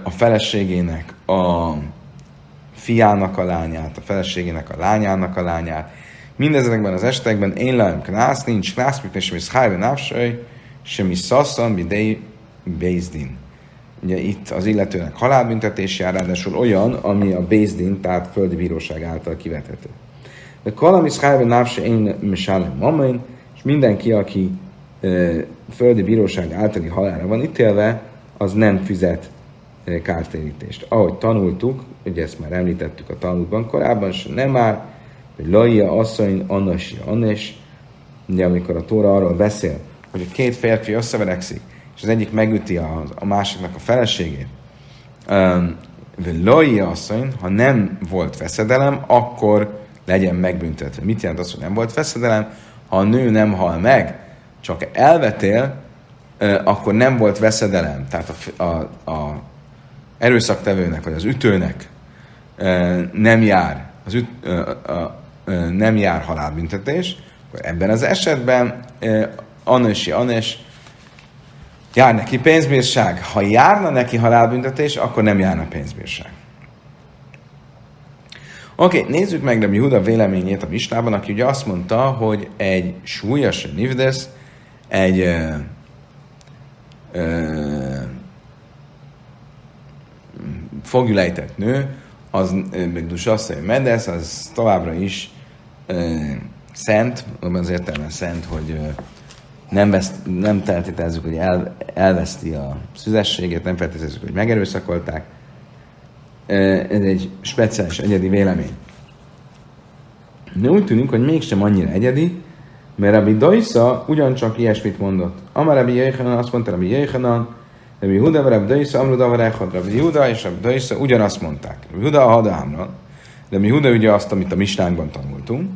[0.03, 1.73] a feleségének a
[2.75, 5.91] fiának a lányát, a feleségének a lányának a lányát.
[6.37, 10.43] Mindezekben az esetekben én leem knász, nincs knász, mint semmi szhájve návsaj,
[10.83, 12.21] semmi szasszan, bidei
[12.79, 13.37] bézdin.
[14.03, 19.37] Ugye itt az illetőnek halálbüntetés jár, ráadásul olyan, ami a bézdin, tehát földi bíróság által
[19.37, 19.89] kivethető.
[20.63, 23.21] De kalami szhájve návse én mesálem mamain,
[23.57, 24.51] és mindenki, aki
[25.01, 25.09] e,
[25.75, 28.03] földi bíróság általi halára van ítélve,
[28.37, 29.31] az nem fizet
[30.03, 30.87] kártérítést.
[30.89, 34.85] Ahogy tanultuk, ugye ezt már említettük a tanulban korábban, és nem már,
[35.37, 37.55] hogy Laia asszony, Annasi, Annes,
[38.27, 39.79] ugye amikor a Tóra arról beszél,
[40.11, 41.61] hogy a két férfi összeverekszik,
[41.97, 44.47] és az egyik megüti a, a másiknak a feleségét,
[45.29, 45.77] um,
[46.43, 51.05] Laia asszony, ha nem volt veszedelem, akkor legyen megbüntetve.
[51.05, 52.55] Mit jelent az, hogy nem volt veszedelem?
[52.89, 54.19] Ha a nő nem hal meg,
[54.61, 55.75] csak elvetél,
[56.65, 58.07] akkor nem volt veszedelem.
[58.11, 59.43] Tehát a, a, a
[60.19, 61.89] erőszaktevőnek, vagy az ütőnek
[63.13, 64.29] nem jár, az üt,
[65.71, 67.17] nem jár halálbüntetés,
[67.49, 68.85] akkor ebben az esetben
[69.65, 70.59] Anösi Anes
[71.95, 73.25] jár neki pénzbírság.
[73.25, 76.31] Ha járna neki halálbüntetés, akkor nem járna pénzbírság.
[78.79, 82.95] Oké, okay, nézzük meg Rabbi Huda véleményét a Misnában, aki ugye azt mondta, hogy egy
[83.03, 84.17] súlyos nivdes,
[84.89, 85.55] egy ö,
[87.13, 88.01] ö,
[90.83, 91.97] fogjulejtett nő,
[92.31, 95.31] az még Dusasszony Medesz, az továbbra is
[96.73, 98.79] szent, abban az értelemben szent, hogy
[99.71, 105.25] nem, veszt, nem feltételezzük, hogy el, elveszti a szüzességét, nem feltételezzük, hogy megerőszakolták.
[106.47, 108.77] Ez egy speciális, egyedi vélemény.
[110.55, 112.43] De úgy tűnik, hogy mégsem annyira egyedi,
[112.95, 115.39] mert Rabbi Daisa ugyancsak ilyesmit mondott.
[115.53, 117.49] Amar Rabbi Jöjjhanan azt mondta Rabbi Jöjjhanan,
[118.01, 121.77] Rabbi Huda, Rabbi Daisa, Amruda, Varechad, Rabbi Huda és Rabbi Daisa ugyanazt mondták.
[121.91, 122.89] Rabbi Huda a Hadámra,
[123.51, 125.71] Rabbi Huda ugye azt, amit a Misnánkban tanultunk.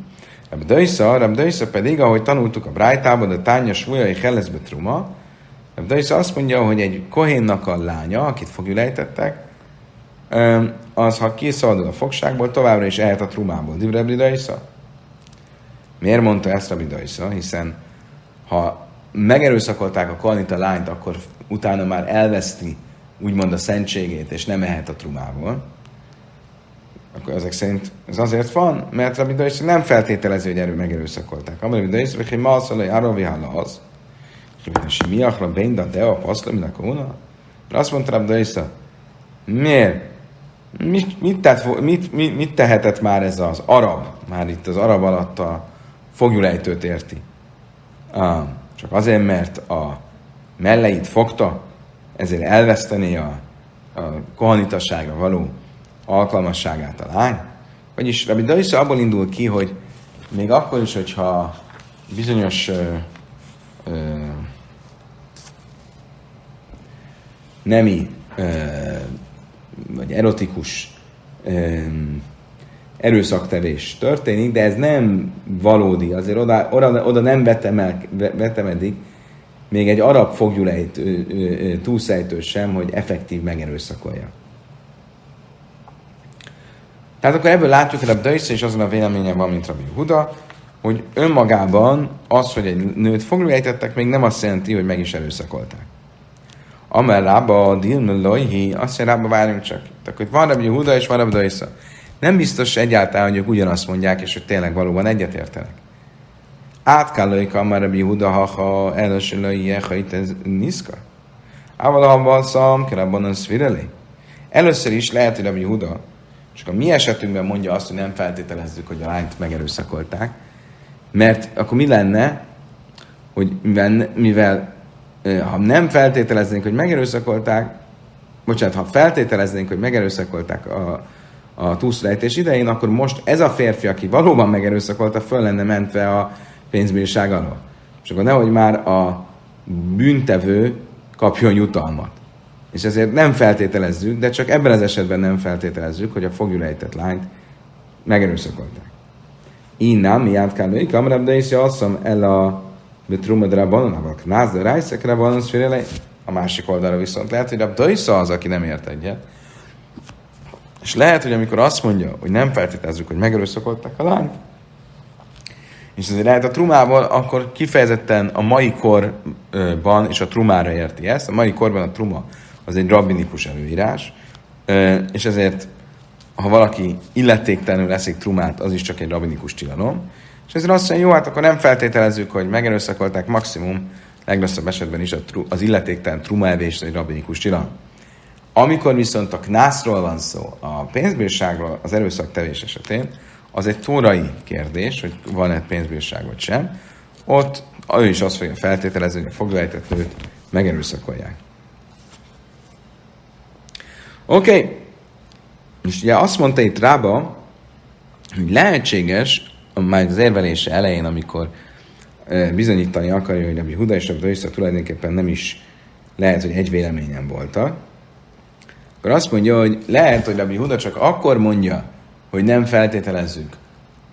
[0.51, 5.11] Rabbi Daisa, Rabbi Daisa pedig, ahogy tanultuk a Brájtában, a tánya súlyai Helleszbe Truma,
[5.75, 9.49] Rabbi Daisa azt mondja, hogy egy kohénnak a lánya, akit fogjulejtettek,
[10.95, 13.77] az, ha kiszabadul a fogságból, továbbra is ehet a trumából.
[13.91, 14.62] Rabbi Daisa?
[15.99, 17.29] Miért mondta ezt Rabbi Daisa?
[17.29, 17.75] Hiszen
[18.49, 21.16] ha megerőszakolták a Kalnita lányt, akkor
[21.49, 22.77] utána már elveszti
[23.18, 25.62] úgymond a szentségét, és nem ehet a trumából,
[27.17, 31.63] akkor ezek szerint ez azért van, mert Rabbi Daisa nem feltételező, hogy erő megerőszakolták.
[31.63, 33.81] Amely Rabbi Daisa, hogy ma mondja, hogy Hála az,
[34.65, 37.15] hogy miakra bénda de a paszla, minek a una.
[37.71, 38.71] Azt mondta Rabbi Daisa,
[39.45, 40.09] miért?
[40.79, 44.05] Mit, mit, tett, mit, mit, mit tehetett már ez az arab?
[44.29, 45.69] Már itt az arab alatt a
[46.15, 47.21] fogjulejtőt érti.
[48.11, 48.43] Ah,
[48.75, 50.01] csak azért, mert a
[50.57, 51.61] melleit fogta,
[52.17, 53.39] ezért elveszteni a,
[53.95, 54.01] a
[54.35, 55.49] kohanitasságra való
[56.11, 57.39] alkalmasságát a lány.
[57.95, 59.75] Vagyis Rabbi Daisza abból indul ki, hogy
[60.29, 61.55] még akkor is, hogyha
[62.15, 62.83] bizonyos ö,
[63.85, 64.17] ö,
[67.63, 68.45] nemi ö,
[69.89, 70.95] vagy erotikus
[71.45, 71.79] ö,
[72.97, 78.03] erőszaktevés történik, de ez nem valódi, azért oda, oda, oda nem vetemel,
[78.37, 78.95] vetemedik
[79.69, 81.01] még egy arab fogjulejt
[81.83, 84.31] túlszejtő sem, hogy effektív megerőszakolja.
[87.21, 90.33] Tehát akkor ebből látjuk, hogy a Döjsze és azon a véleményen van, mint Rabbi Huda,
[90.81, 95.81] hogy önmagában az, hogy egy nőt foglulejtettek, még nem azt jelenti, hogy meg is erőszakolták.
[96.89, 99.83] Amel rába a dilmelojhi, azt rába várjunk csak.
[100.03, 101.68] Tehát, hogy van Rabbi Huda és van Rabbi Döjsze.
[102.21, 105.71] Nem biztos egyáltalán, hogy ők ugyanazt mondják, és hogy tényleg valóban egyetértenek.
[106.83, 110.93] Átkálóika már Rabbi Huda, ha ha elősülői jehait ez niszka.
[111.77, 113.49] Ával a balszam, kerabban az
[114.51, 116.01] Először is lehet, hogy Rabbi Huda,
[116.53, 120.31] csak a mi esetünkben mondja azt, hogy nem feltételezzük, hogy a lányt megerőszakolták,
[121.11, 122.45] mert akkor mi lenne,
[123.33, 124.75] hogy mivel, mivel
[125.23, 127.75] ha nem feltételeznénk, hogy megerőszakolták,
[128.45, 131.07] bocsánat, ha feltételeznénk, hogy megerőszakolták a,
[131.55, 136.37] a túlszulejtés idején, akkor most ez a férfi, aki valóban megerőszakolta, föl lenne mentve a
[136.71, 137.57] pénzbírság alól.
[138.05, 139.27] És akkor nehogy már a
[139.97, 140.77] bűntevő
[141.17, 142.20] kapjon jutalmat.
[142.73, 147.25] És ezért nem feltételezzük, de csak ebben az esetben nem feltételezzük, hogy a fogjulejtett lányt
[148.03, 148.91] megerőszakolták.
[149.77, 152.62] Innen mi kell még, amrab de is asszam el a
[153.07, 155.43] betrumadra bananavak, náz de rájszekre van
[156.25, 159.27] a másik oldalra viszont lehet, hogy a Daisza az, aki nem ért egyet.
[160.83, 164.33] És lehet, hogy amikor azt mondja, hogy nem feltételezzük, hogy megerőszakolták a lányt,
[165.95, 171.29] és ezért lehet a trumából, akkor kifejezetten a mai korban és a trumára érti ezt.
[171.29, 172.25] A mai korban a truma
[172.65, 174.13] az egy rabbinikus előírás,
[175.13, 175.69] és ezért
[176.35, 180.11] ha valaki illetéktelenül eszik trumát, az is csak egy rabbinikus tilalom.
[180.49, 183.91] És ezért azt mondja, jó, hát akkor nem feltételezzük, hogy megerőszakolták maximum,
[184.25, 185.15] legrosszabb esetben is
[185.49, 187.69] az illetéktelen truma evés egy rabbinikus tilalom.
[188.53, 193.09] Amikor viszont a knászról van szó, a pénzbírságról, az erőszaktevés esetén,
[193.51, 196.81] az egy tórai kérdés, hogy van-e pénzbírság vagy sem.
[197.25, 197.63] Ott
[197.99, 200.15] ő is azt fogja feltételezni, hogy a foglalejtett nőt
[200.51, 201.35] megerőszakolják.
[204.31, 204.51] Oké.
[204.51, 204.76] Okay.
[205.85, 207.37] És ugye azt mondta itt Rába,
[208.37, 211.49] hogy lehetséges, már az érvelése elején, amikor
[212.55, 215.62] bizonyítani akarja, hogy a Huda és a Döjsza tulajdonképpen nem is
[216.16, 217.76] lehet, hogy egy véleményen voltak,
[218.99, 221.85] akkor azt mondja, hogy lehet, hogy Rabbi Huda csak akkor mondja,
[222.31, 223.57] hogy nem feltételezzük,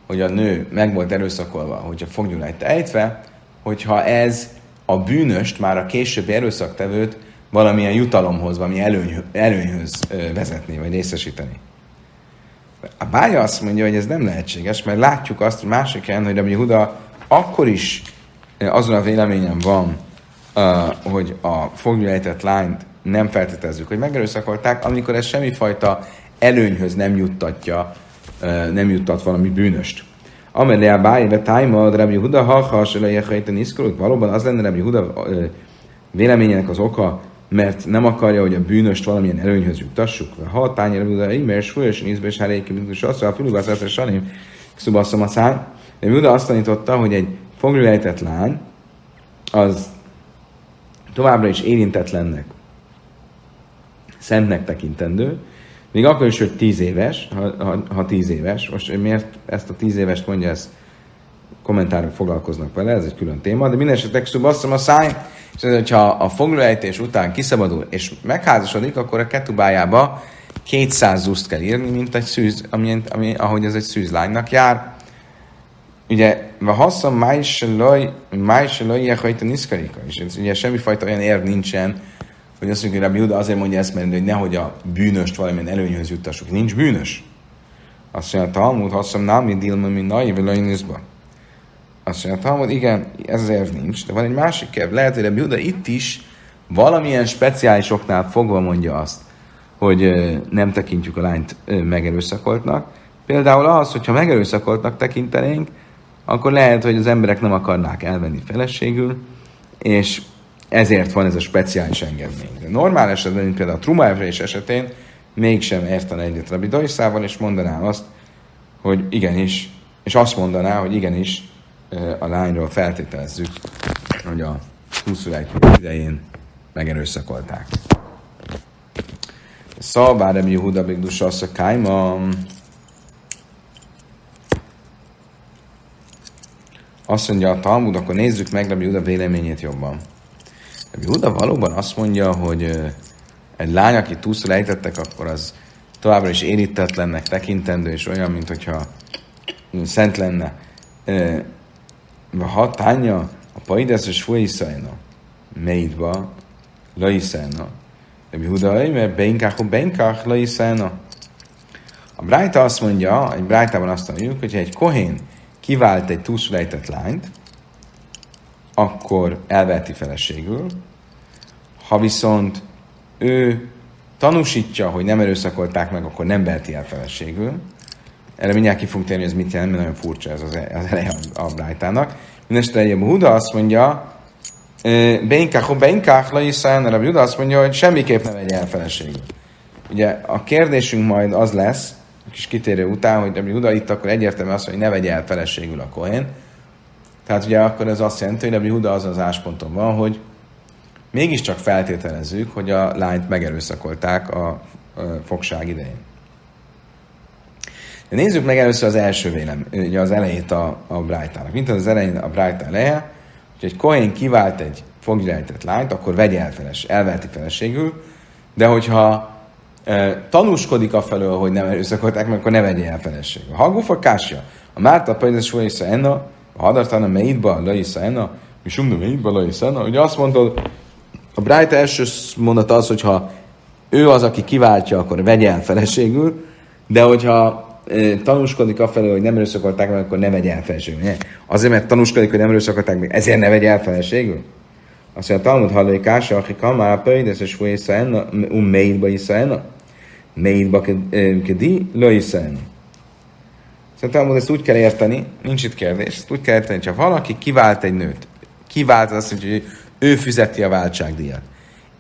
[0.08, 3.24] hogy a nő meg volt erőszakolva, hogyha fognyulányt ejtve,
[3.64, 4.50] hogyha ez
[4.86, 7.18] a bűnöst, már a későbbi erőszaktevőt
[7.50, 10.00] valamilyen jutalomhoz, valami előny, előnyhöz
[10.34, 11.60] vezetni, vagy részesíteni.
[12.98, 16.36] A bája azt mondja, hogy ez nem lehetséges, mert látjuk azt hogy másik helyen, hogy
[16.36, 18.02] Rabbi Huda akkor is
[18.60, 19.98] azon a véleményen van,
[21.04, 26.00] hogy a fognyújtett lányt nem feltételezzük, hogy megerőszakolták, amikor ez semmifajta
[26.40, 27.96] előnyhöz nem juttatja
[28.74, 30.04] nem juttat valami bűnöst.
[30.52, 33.00] Amelé a bájébe tájma, Rabbi Huda, ha ha se
[33.98, 35.14] valóban az lenne Rabbi Huda
[36.12, 40.28] véleményének az oka, mert nem akarja, hogy a bűnöst valamilyen előnyhöz juttassuk.
[40.52, 44.32] Ha tányér Huda, mert súlyosan ízbe és heréki, mint is azt, a filugász ezt sanim,
[44.76, 45.68] szubasszom a szám.
[46.00, 47.28] De Huda azt tanította, hogy egy
[47.58, 48.60] foglulejtett lány,
[49.52, 49.88] az
[51.14, 52.46] továbbra is érintetlennek,
[54.18, 55.38] szentnek tekintendő,
[55.92, 58.70] még akkor is, hogy tíz éves, ha, ha, ha tíz éves.
[58.70, 60.70] Most miért ezt a tíz évest mondja, ezt
[61.68, 65.16] kommentárok foglalkoznak vele, ez egy külön téma, de minden esetre szubasszom a száj,
[65.56, 70.24] és ez, hogyha a foglóejtés után kiszabadul és megházasodik, akkor a ketubájába
[70.64, 74.96] 200 zuszt kell írni, mint egy szűz, ami, ami, ahogy ez egy szűzlánynak jár.
[76.10, 82.02] Ugye, a haszam májseloj, májseloj, jehajta niszkarika, és ugye semmifajta olyan érv nincsen,
[82.60, 86.10] hogy azt mondjuk, hogy Huda azért mondja ezt, mert hogy nehogy a bűnöst valamilyen előnyhöz
[86.10, 86.52] juttassuk.
[86.52, 87.24] Nincs bűnös.
[88.12, 91.00] Azt mondja, Talmud, hasszam námi dilma, mi nai, velajnizba.
[92.08, 94.94] Azt mondja, Talmud, igen, ez az érv nincs, de van egy másik érv.
[94.94, 96.22] Lehet, hogy Rabbi Huda itt is
[96.68, 99.22] valamilyen speciális oknál fogva mondja azt,
[99.78, 100.14] hogy
[100.50, 102.88] nem tekintjük a lányt megerőszakoltnak.
[103.26, 105.68] Például az, hogyha megerőszakoltnak tekintenénk,
[106.26, 109.18] akkor lehet, hogy az emberek nem akarnák elvenni feleségül,
[109.78, 110.22] és
[110.70, 112.58] ezért van ez a speciális engedmény.
[112.62, 114.88] De normál esetben, mint például a trumaevés esetén,
[115.34, 118.04] mégsem értene egyet Rabbi Dajszával, és mondaná azt,
[118.82, 119.70] hogy igenis,
[120.04, 121.44] és azt mondaná, hogy igenis
[122.20, 123.48] a lányról feltételezzük,
[124.26, 124.60] hogy a
[125.06, 126.22] 21 idején
[126.74, 127.68] megerőszakolták.
[129.80, 132.18] Szalbár Rabbi Yehuda Bigdusa azt a.
[137.06, 139.98] Azt mondja a Talmud, akkor nézzük meg Rabbi Yehuda véleményét jobban.
[140.92, 142.94] Rabbi Yehuda valóban azt mondja, hogy
[143.58, 145.54] egy lány, aki túlszor ejtettek, akkor az
[146.00, 148.86] továbbra is érintetlennek tekintendő, és olyan, mint hogyha
[149.84, 150.54] szent lenne.
[152.54, 154.90] Ha tánya, a paides és fuiszajna,
[155.64, 156.32] meidba,
[156.96, 157.68] laiszána.
[158.32, 160.92] Rabbi Huda, mert beinkach, beinkach, laiszána.
[162.16, 165.18] A Brájta azt mondja, egy Brájtában azt mondjuk, hogy egy kohén
[165.60, 167.32] kivált egy túlszulejtett lányt,
[168.74, 170.66] akkor elveheti feleségül,
[171.88, 172.62] ha viszont
[173.18, 173.68] ő
[174.18, 177.60] tanúsítja, hogy nem erőszakolták meg, akkor nem veheti el feleségül.
[178.38, 181.12] Erre mindjárt ki fogunk térni, ez mit jelent, mert nagyon furcsa ez az, az eleje
[181.34, 182.16] a, a Brájtának.
[182.48, 184.16] Mindenesetre egy Huda azt mondja,
[185.28, 189.22] Beinkach, Beinkach, Laiszán, a Huda azt mondja, hogy semmiképp ne vegye el feleségül.
[189.92, 191.94] Ugye a kérdésünk majd az lesz,
[192.28, 195.16] a kis kitérő után, hogy Rabbi Huda itt akkor egyértelműen azt mondja, hogy ne vegye
[195.16, 196.26] el feleségül a Kohén.
[197.26, 200.20] Tehát ugye akkor ez azt jelenti, hogy Rabbi Huda az az ásponton van, hogy
[201.12, 204.62] mégiscsak feltételezzük, hogy a lányt megerőszakolták a
[205.26, 206.07] fogság idején.
[208.10, 211.54] De nézzük meg először az első vélem, ugye az elejét a, a Brájtának.
[211.54, 213.10] Mint az elején a Brájta eleje,
[213.60, 218.04] hogy egy Kohén kivált egy fogirejtett lányt, akkor vegye el feles, elveheti feleségül,
[218.54, 219.30] de hogyha
[219.84, 223.54] e, tanúskodik a felől, hogy nem erőszakolták meg, akkor ne vegye el feleségül.
[223.56, 224.44] Ha gufa kásja,
[224.74, 226.12] a Márta Pajdes Vajisza Enna,
[226.58, 228.30] a Hadartana Meidba Laisza Enna,
[228.64, 230.62] mi Sumna Meidba Laisza Enna, ugye azt mondod,
[231.36, 232.04] a Brájta első
[232.38, 233.32] mondata az, hogyha
[233.90, 236.46] ő az, aki kiváltja, akkor vegye el feleségül,
[236.88, 237.67] de hogyha
[238.24, 241.12] tanúskodik afelől, hogy nem erőszakolták meg, akkor ne vegye el feleségül.
[241.46, 244.44] Azért, mert tanúskodik, hogy nem erőszakolták meg, ezért ne vegye el feleségül?
[245.14, 249.64] Azt mondja, Talmud hallai kása, aki kamá pöjdes, és fúj szaena, um meidba iszaena,
[250.34, 250.82] meidba
[251.46, 252.60] kedi, lo iszaena.
[253.94, 257.38] Szóval Talmud ezt úgy kell érteni, nincs itt kérdés, ezt úgy kell érteni, ha valaki
[257.38, 258.28] kivált egy nőt,
[258.68, 259.64] kivált azt, hogy
[260.00, 261.42] ő fizeti a váltságdíjat,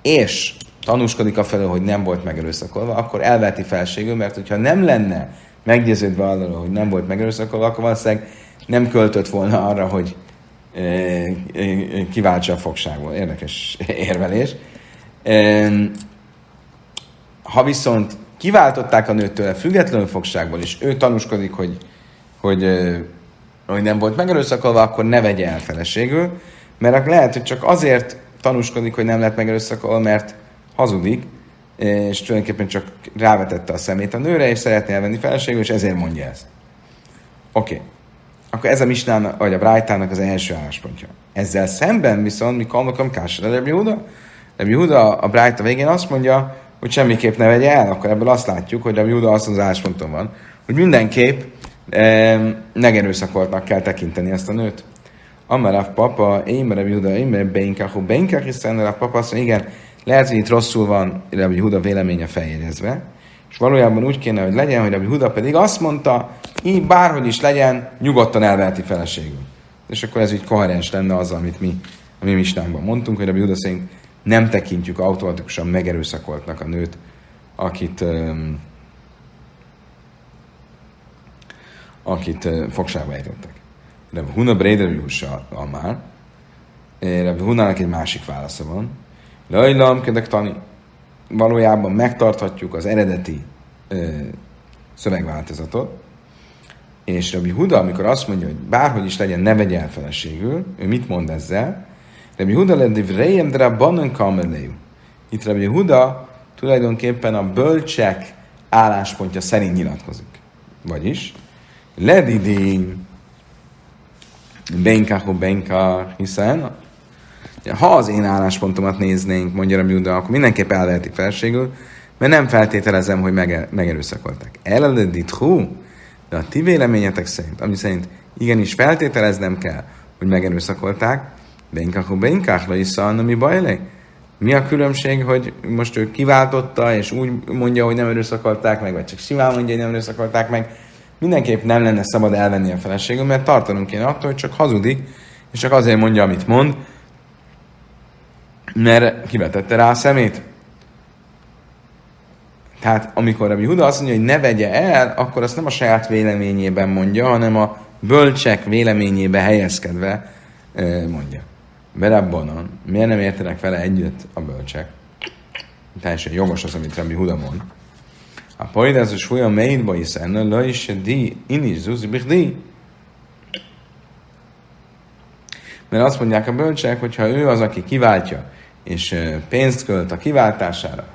[0.01, 5.29] és tanúskodik a felől, hogy nem volt megerőszakolva, akkor elveti felségül, mert hogyha nem lenne
[5.67, 8.27] meggyőződve arról, hogy nem volt megerőszakolva, akkor valószínűleg
[8.65, 10.15] nem költött volna arra, hogy
[10.75, 11.33] e, e,
[12.11, 13.13] kiváltsa a fogságból.
[13.13, 14.55] Érdekes érvelés.
[17.43, 21.77] Ha viszont kiváltották a nőt tőle függetlenül fogságból, és ő tanúskodik, hogy,
[22.39, 22.65] hogy,
[23.65, 26.31] hogy nem volt megerőszakolva, akkor ne vegye el feleségül,
[26.77, 30.35] mert lehet, hogy csak azért tanúskodik, hogy nem lett megerőszakolva, mert
[30.75, 31.23] hazudik,
[31.77, 32.85] és tulajdonképpen csak
[33.17, 36.45] rávetette a szemét a nőre, és szeretné elvenni feleségül, és ezért mondja ezt.
[37.51, 37.73] Oké.
[37.73, 37.85] Okay.
[38.49, 41.07] Akkor ez a Misnán, vagy a Brájtának az első álláspontja.
[41.33, 44.05] Ezzel szemben viszont, mi kalmakam kásra, de Huda,
[44.57, 48.47] de Huda a Brájta végén azt mondja, hogy semmiképp ne vegye el, akkor ebből azt
[48.47, 50.33] látjuk, hogy a Huda azt az állásponton van,
[50.65, 51.41] hogy mindenképp
[51.89, 52.37] e,
[52.73, 54.83] megerőszakoltnak kell tekinteni ezt a nőt.
[55.47, 59.67] Amarav papa, én mert Huda, én mert Beinkach, Beinkach, hiszen a papa azt mondja, igen,
[60.07, 63.03] lehet, hogy itt rosszul van Rabbi Huda véleménye feljegyezve,
[63.49, 66.31] és valójában úgy kéne, hogy legyen, hogy Rabbi Huda pedig azt mondta,
[66.63, 69.39] így bárhogy is legyen, nyugodtan elveheti feleségül.
[69.89, 71.81] És akkor ez így koherens lenne az, amit mi
[72.19, 73.89] a mi misnánkban mondtunk, hogy Rabbi Huda szerint
[74.23, 76.97] nem tekintjük automatikusan megerőszakoltnak a nőt,
[77.55, 78.03] akit,
[82.03, 83.53] akit fogságba ejtettek.
[84.13, 85.97] Rabbi Huna Rabbi Husa Amár,
[86.99, 88.89] Rabbi Hunának egy másik válasza van,
[89.47, 90.53] Lajlam kedek tani.
[91.29, 93.43] Valójában megtarthatjuk az eredeti
[93.87, 94.07] ö,
[94.93, 96.03] szövegváltozatot,
[97.03, 100.87] és Rabbi Huda, amikor azt mondja, hogy bárhogy is legyen, ne vegye el feleségül, ő
[100.87, 101.85] mit mond ezzel?
[102.37, 104.71] Rabbi Huda leddiv rejem de rabbanon kamerleju.
[105.29, 108.33] Itt Rabbi Huda tulajdonképpen a bölcsek
[108.69, 110.39] álláspontja szerint nyilatkozik.
[110.81, 111.33] Vagyis,
[111.95, 112.95] ledidi
[114.83, 116.75] benkahu benka, hiszen
[117.79, 121.73] ha az én álláspontomat néznénk, mondja a Juda, akkor mindenképp elveheti felségül,
[122.17, 124.59] mert nem feltételezem, hogy mege, megerőszakolták.
[124.63, 125.67] Elededit hú,
[126.29, 129.83] de a ti véleményetek szerint, ami szerint igenis feltételeznem kell,
[130.17, 131.35] hogy megerőszakolták,
[131.69, 132.95] Benkach, Benkach, is
[133.25, 133.79] mi baj
[134.37, 139.05] Mi a különbség, hogy most ő kiváltotta, és úgy mondja, hogy nem erőszakolták meg, vagy
[139.05, 140.75] csak simán mondja, hogy nem erőszakolták meg.
[141.19, 144.99] Mindenképp nem lenne szabad elvenni a feleségül, mert tartanunk kéne attól, hogy csak hazudik,
[145.51, 146.75] és csak azért mondja, amit mond,
[148.83, 150.41] mert kivetette rá a szemét.
[152.79, 156.07] Tehát amikor Rabbi Huda azt mondja, hogy ne vegye el, akkor azt nem a saját
[156.07, 160.33] véleményében mondja, hanem a bölcsek véleményébe helyezkedve
[161.09, 161.41] mondja.
[161.93, 164.87] Berabbanon, miért nem értenek vele együtt a bölcsek?
[166.01, 167.61] teljesen jogos az, amit Rabbi Huda mond.
[168.57, 172.55] A poidás és folyam meidba is enne, le is di, in is zuzi di.
[175.89, 178.51] Mert azt mondják a bölcsek, hogy ha ő az, aki kiváltja,
[178.87, 179.15] és
[179.49, 181.07] pénzt költ a kiváltására,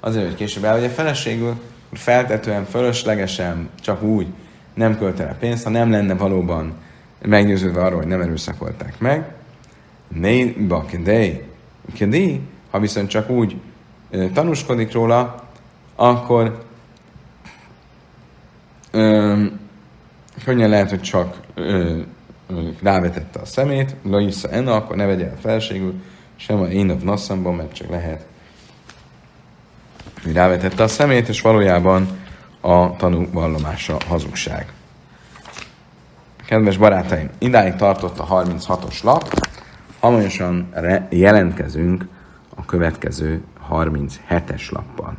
[0.00, 1.48] azért, hogy később elvegye feleségül,
[1.86, 4.26] akkor feltetően, fölöslegesen, csak úgy
[4.74, 6.74] nem költene pénzt, ha nem lenne valóban
[7.22, 9.32] meggyőződve arról, hogy nem erőszakolták meg.
[10.08, 10.84] Néba
[11.94, 13.56] kedé, ha viszont csak úgy
[14.32, 15.48] tanúskodik róla,
[15.96, 16.64] akkor
[18.90, 19.44] ö,
[20.44, 21.98] könnyen lehet, hogy csak ö,
[22.46, 25.94] ö, rávetette a szemét, Laissa Enna, akkor ne vegye el felségül,
[26.40, 28.26] sem a én nasszamban, mert csak lehet,
[30.22, 32.18] hogy rávetette a szemét, és valójában
[32.60, 34.72] a tanú vallomása hazugság.
[36.46, 39.48] Kedves barátaim, idáig tartott a 36-os lap,
[40.00, 40.72] hamarosan
[41.08, 42.08] jelentkezünk
[42.54, 45.16] a következő 37-es lappal.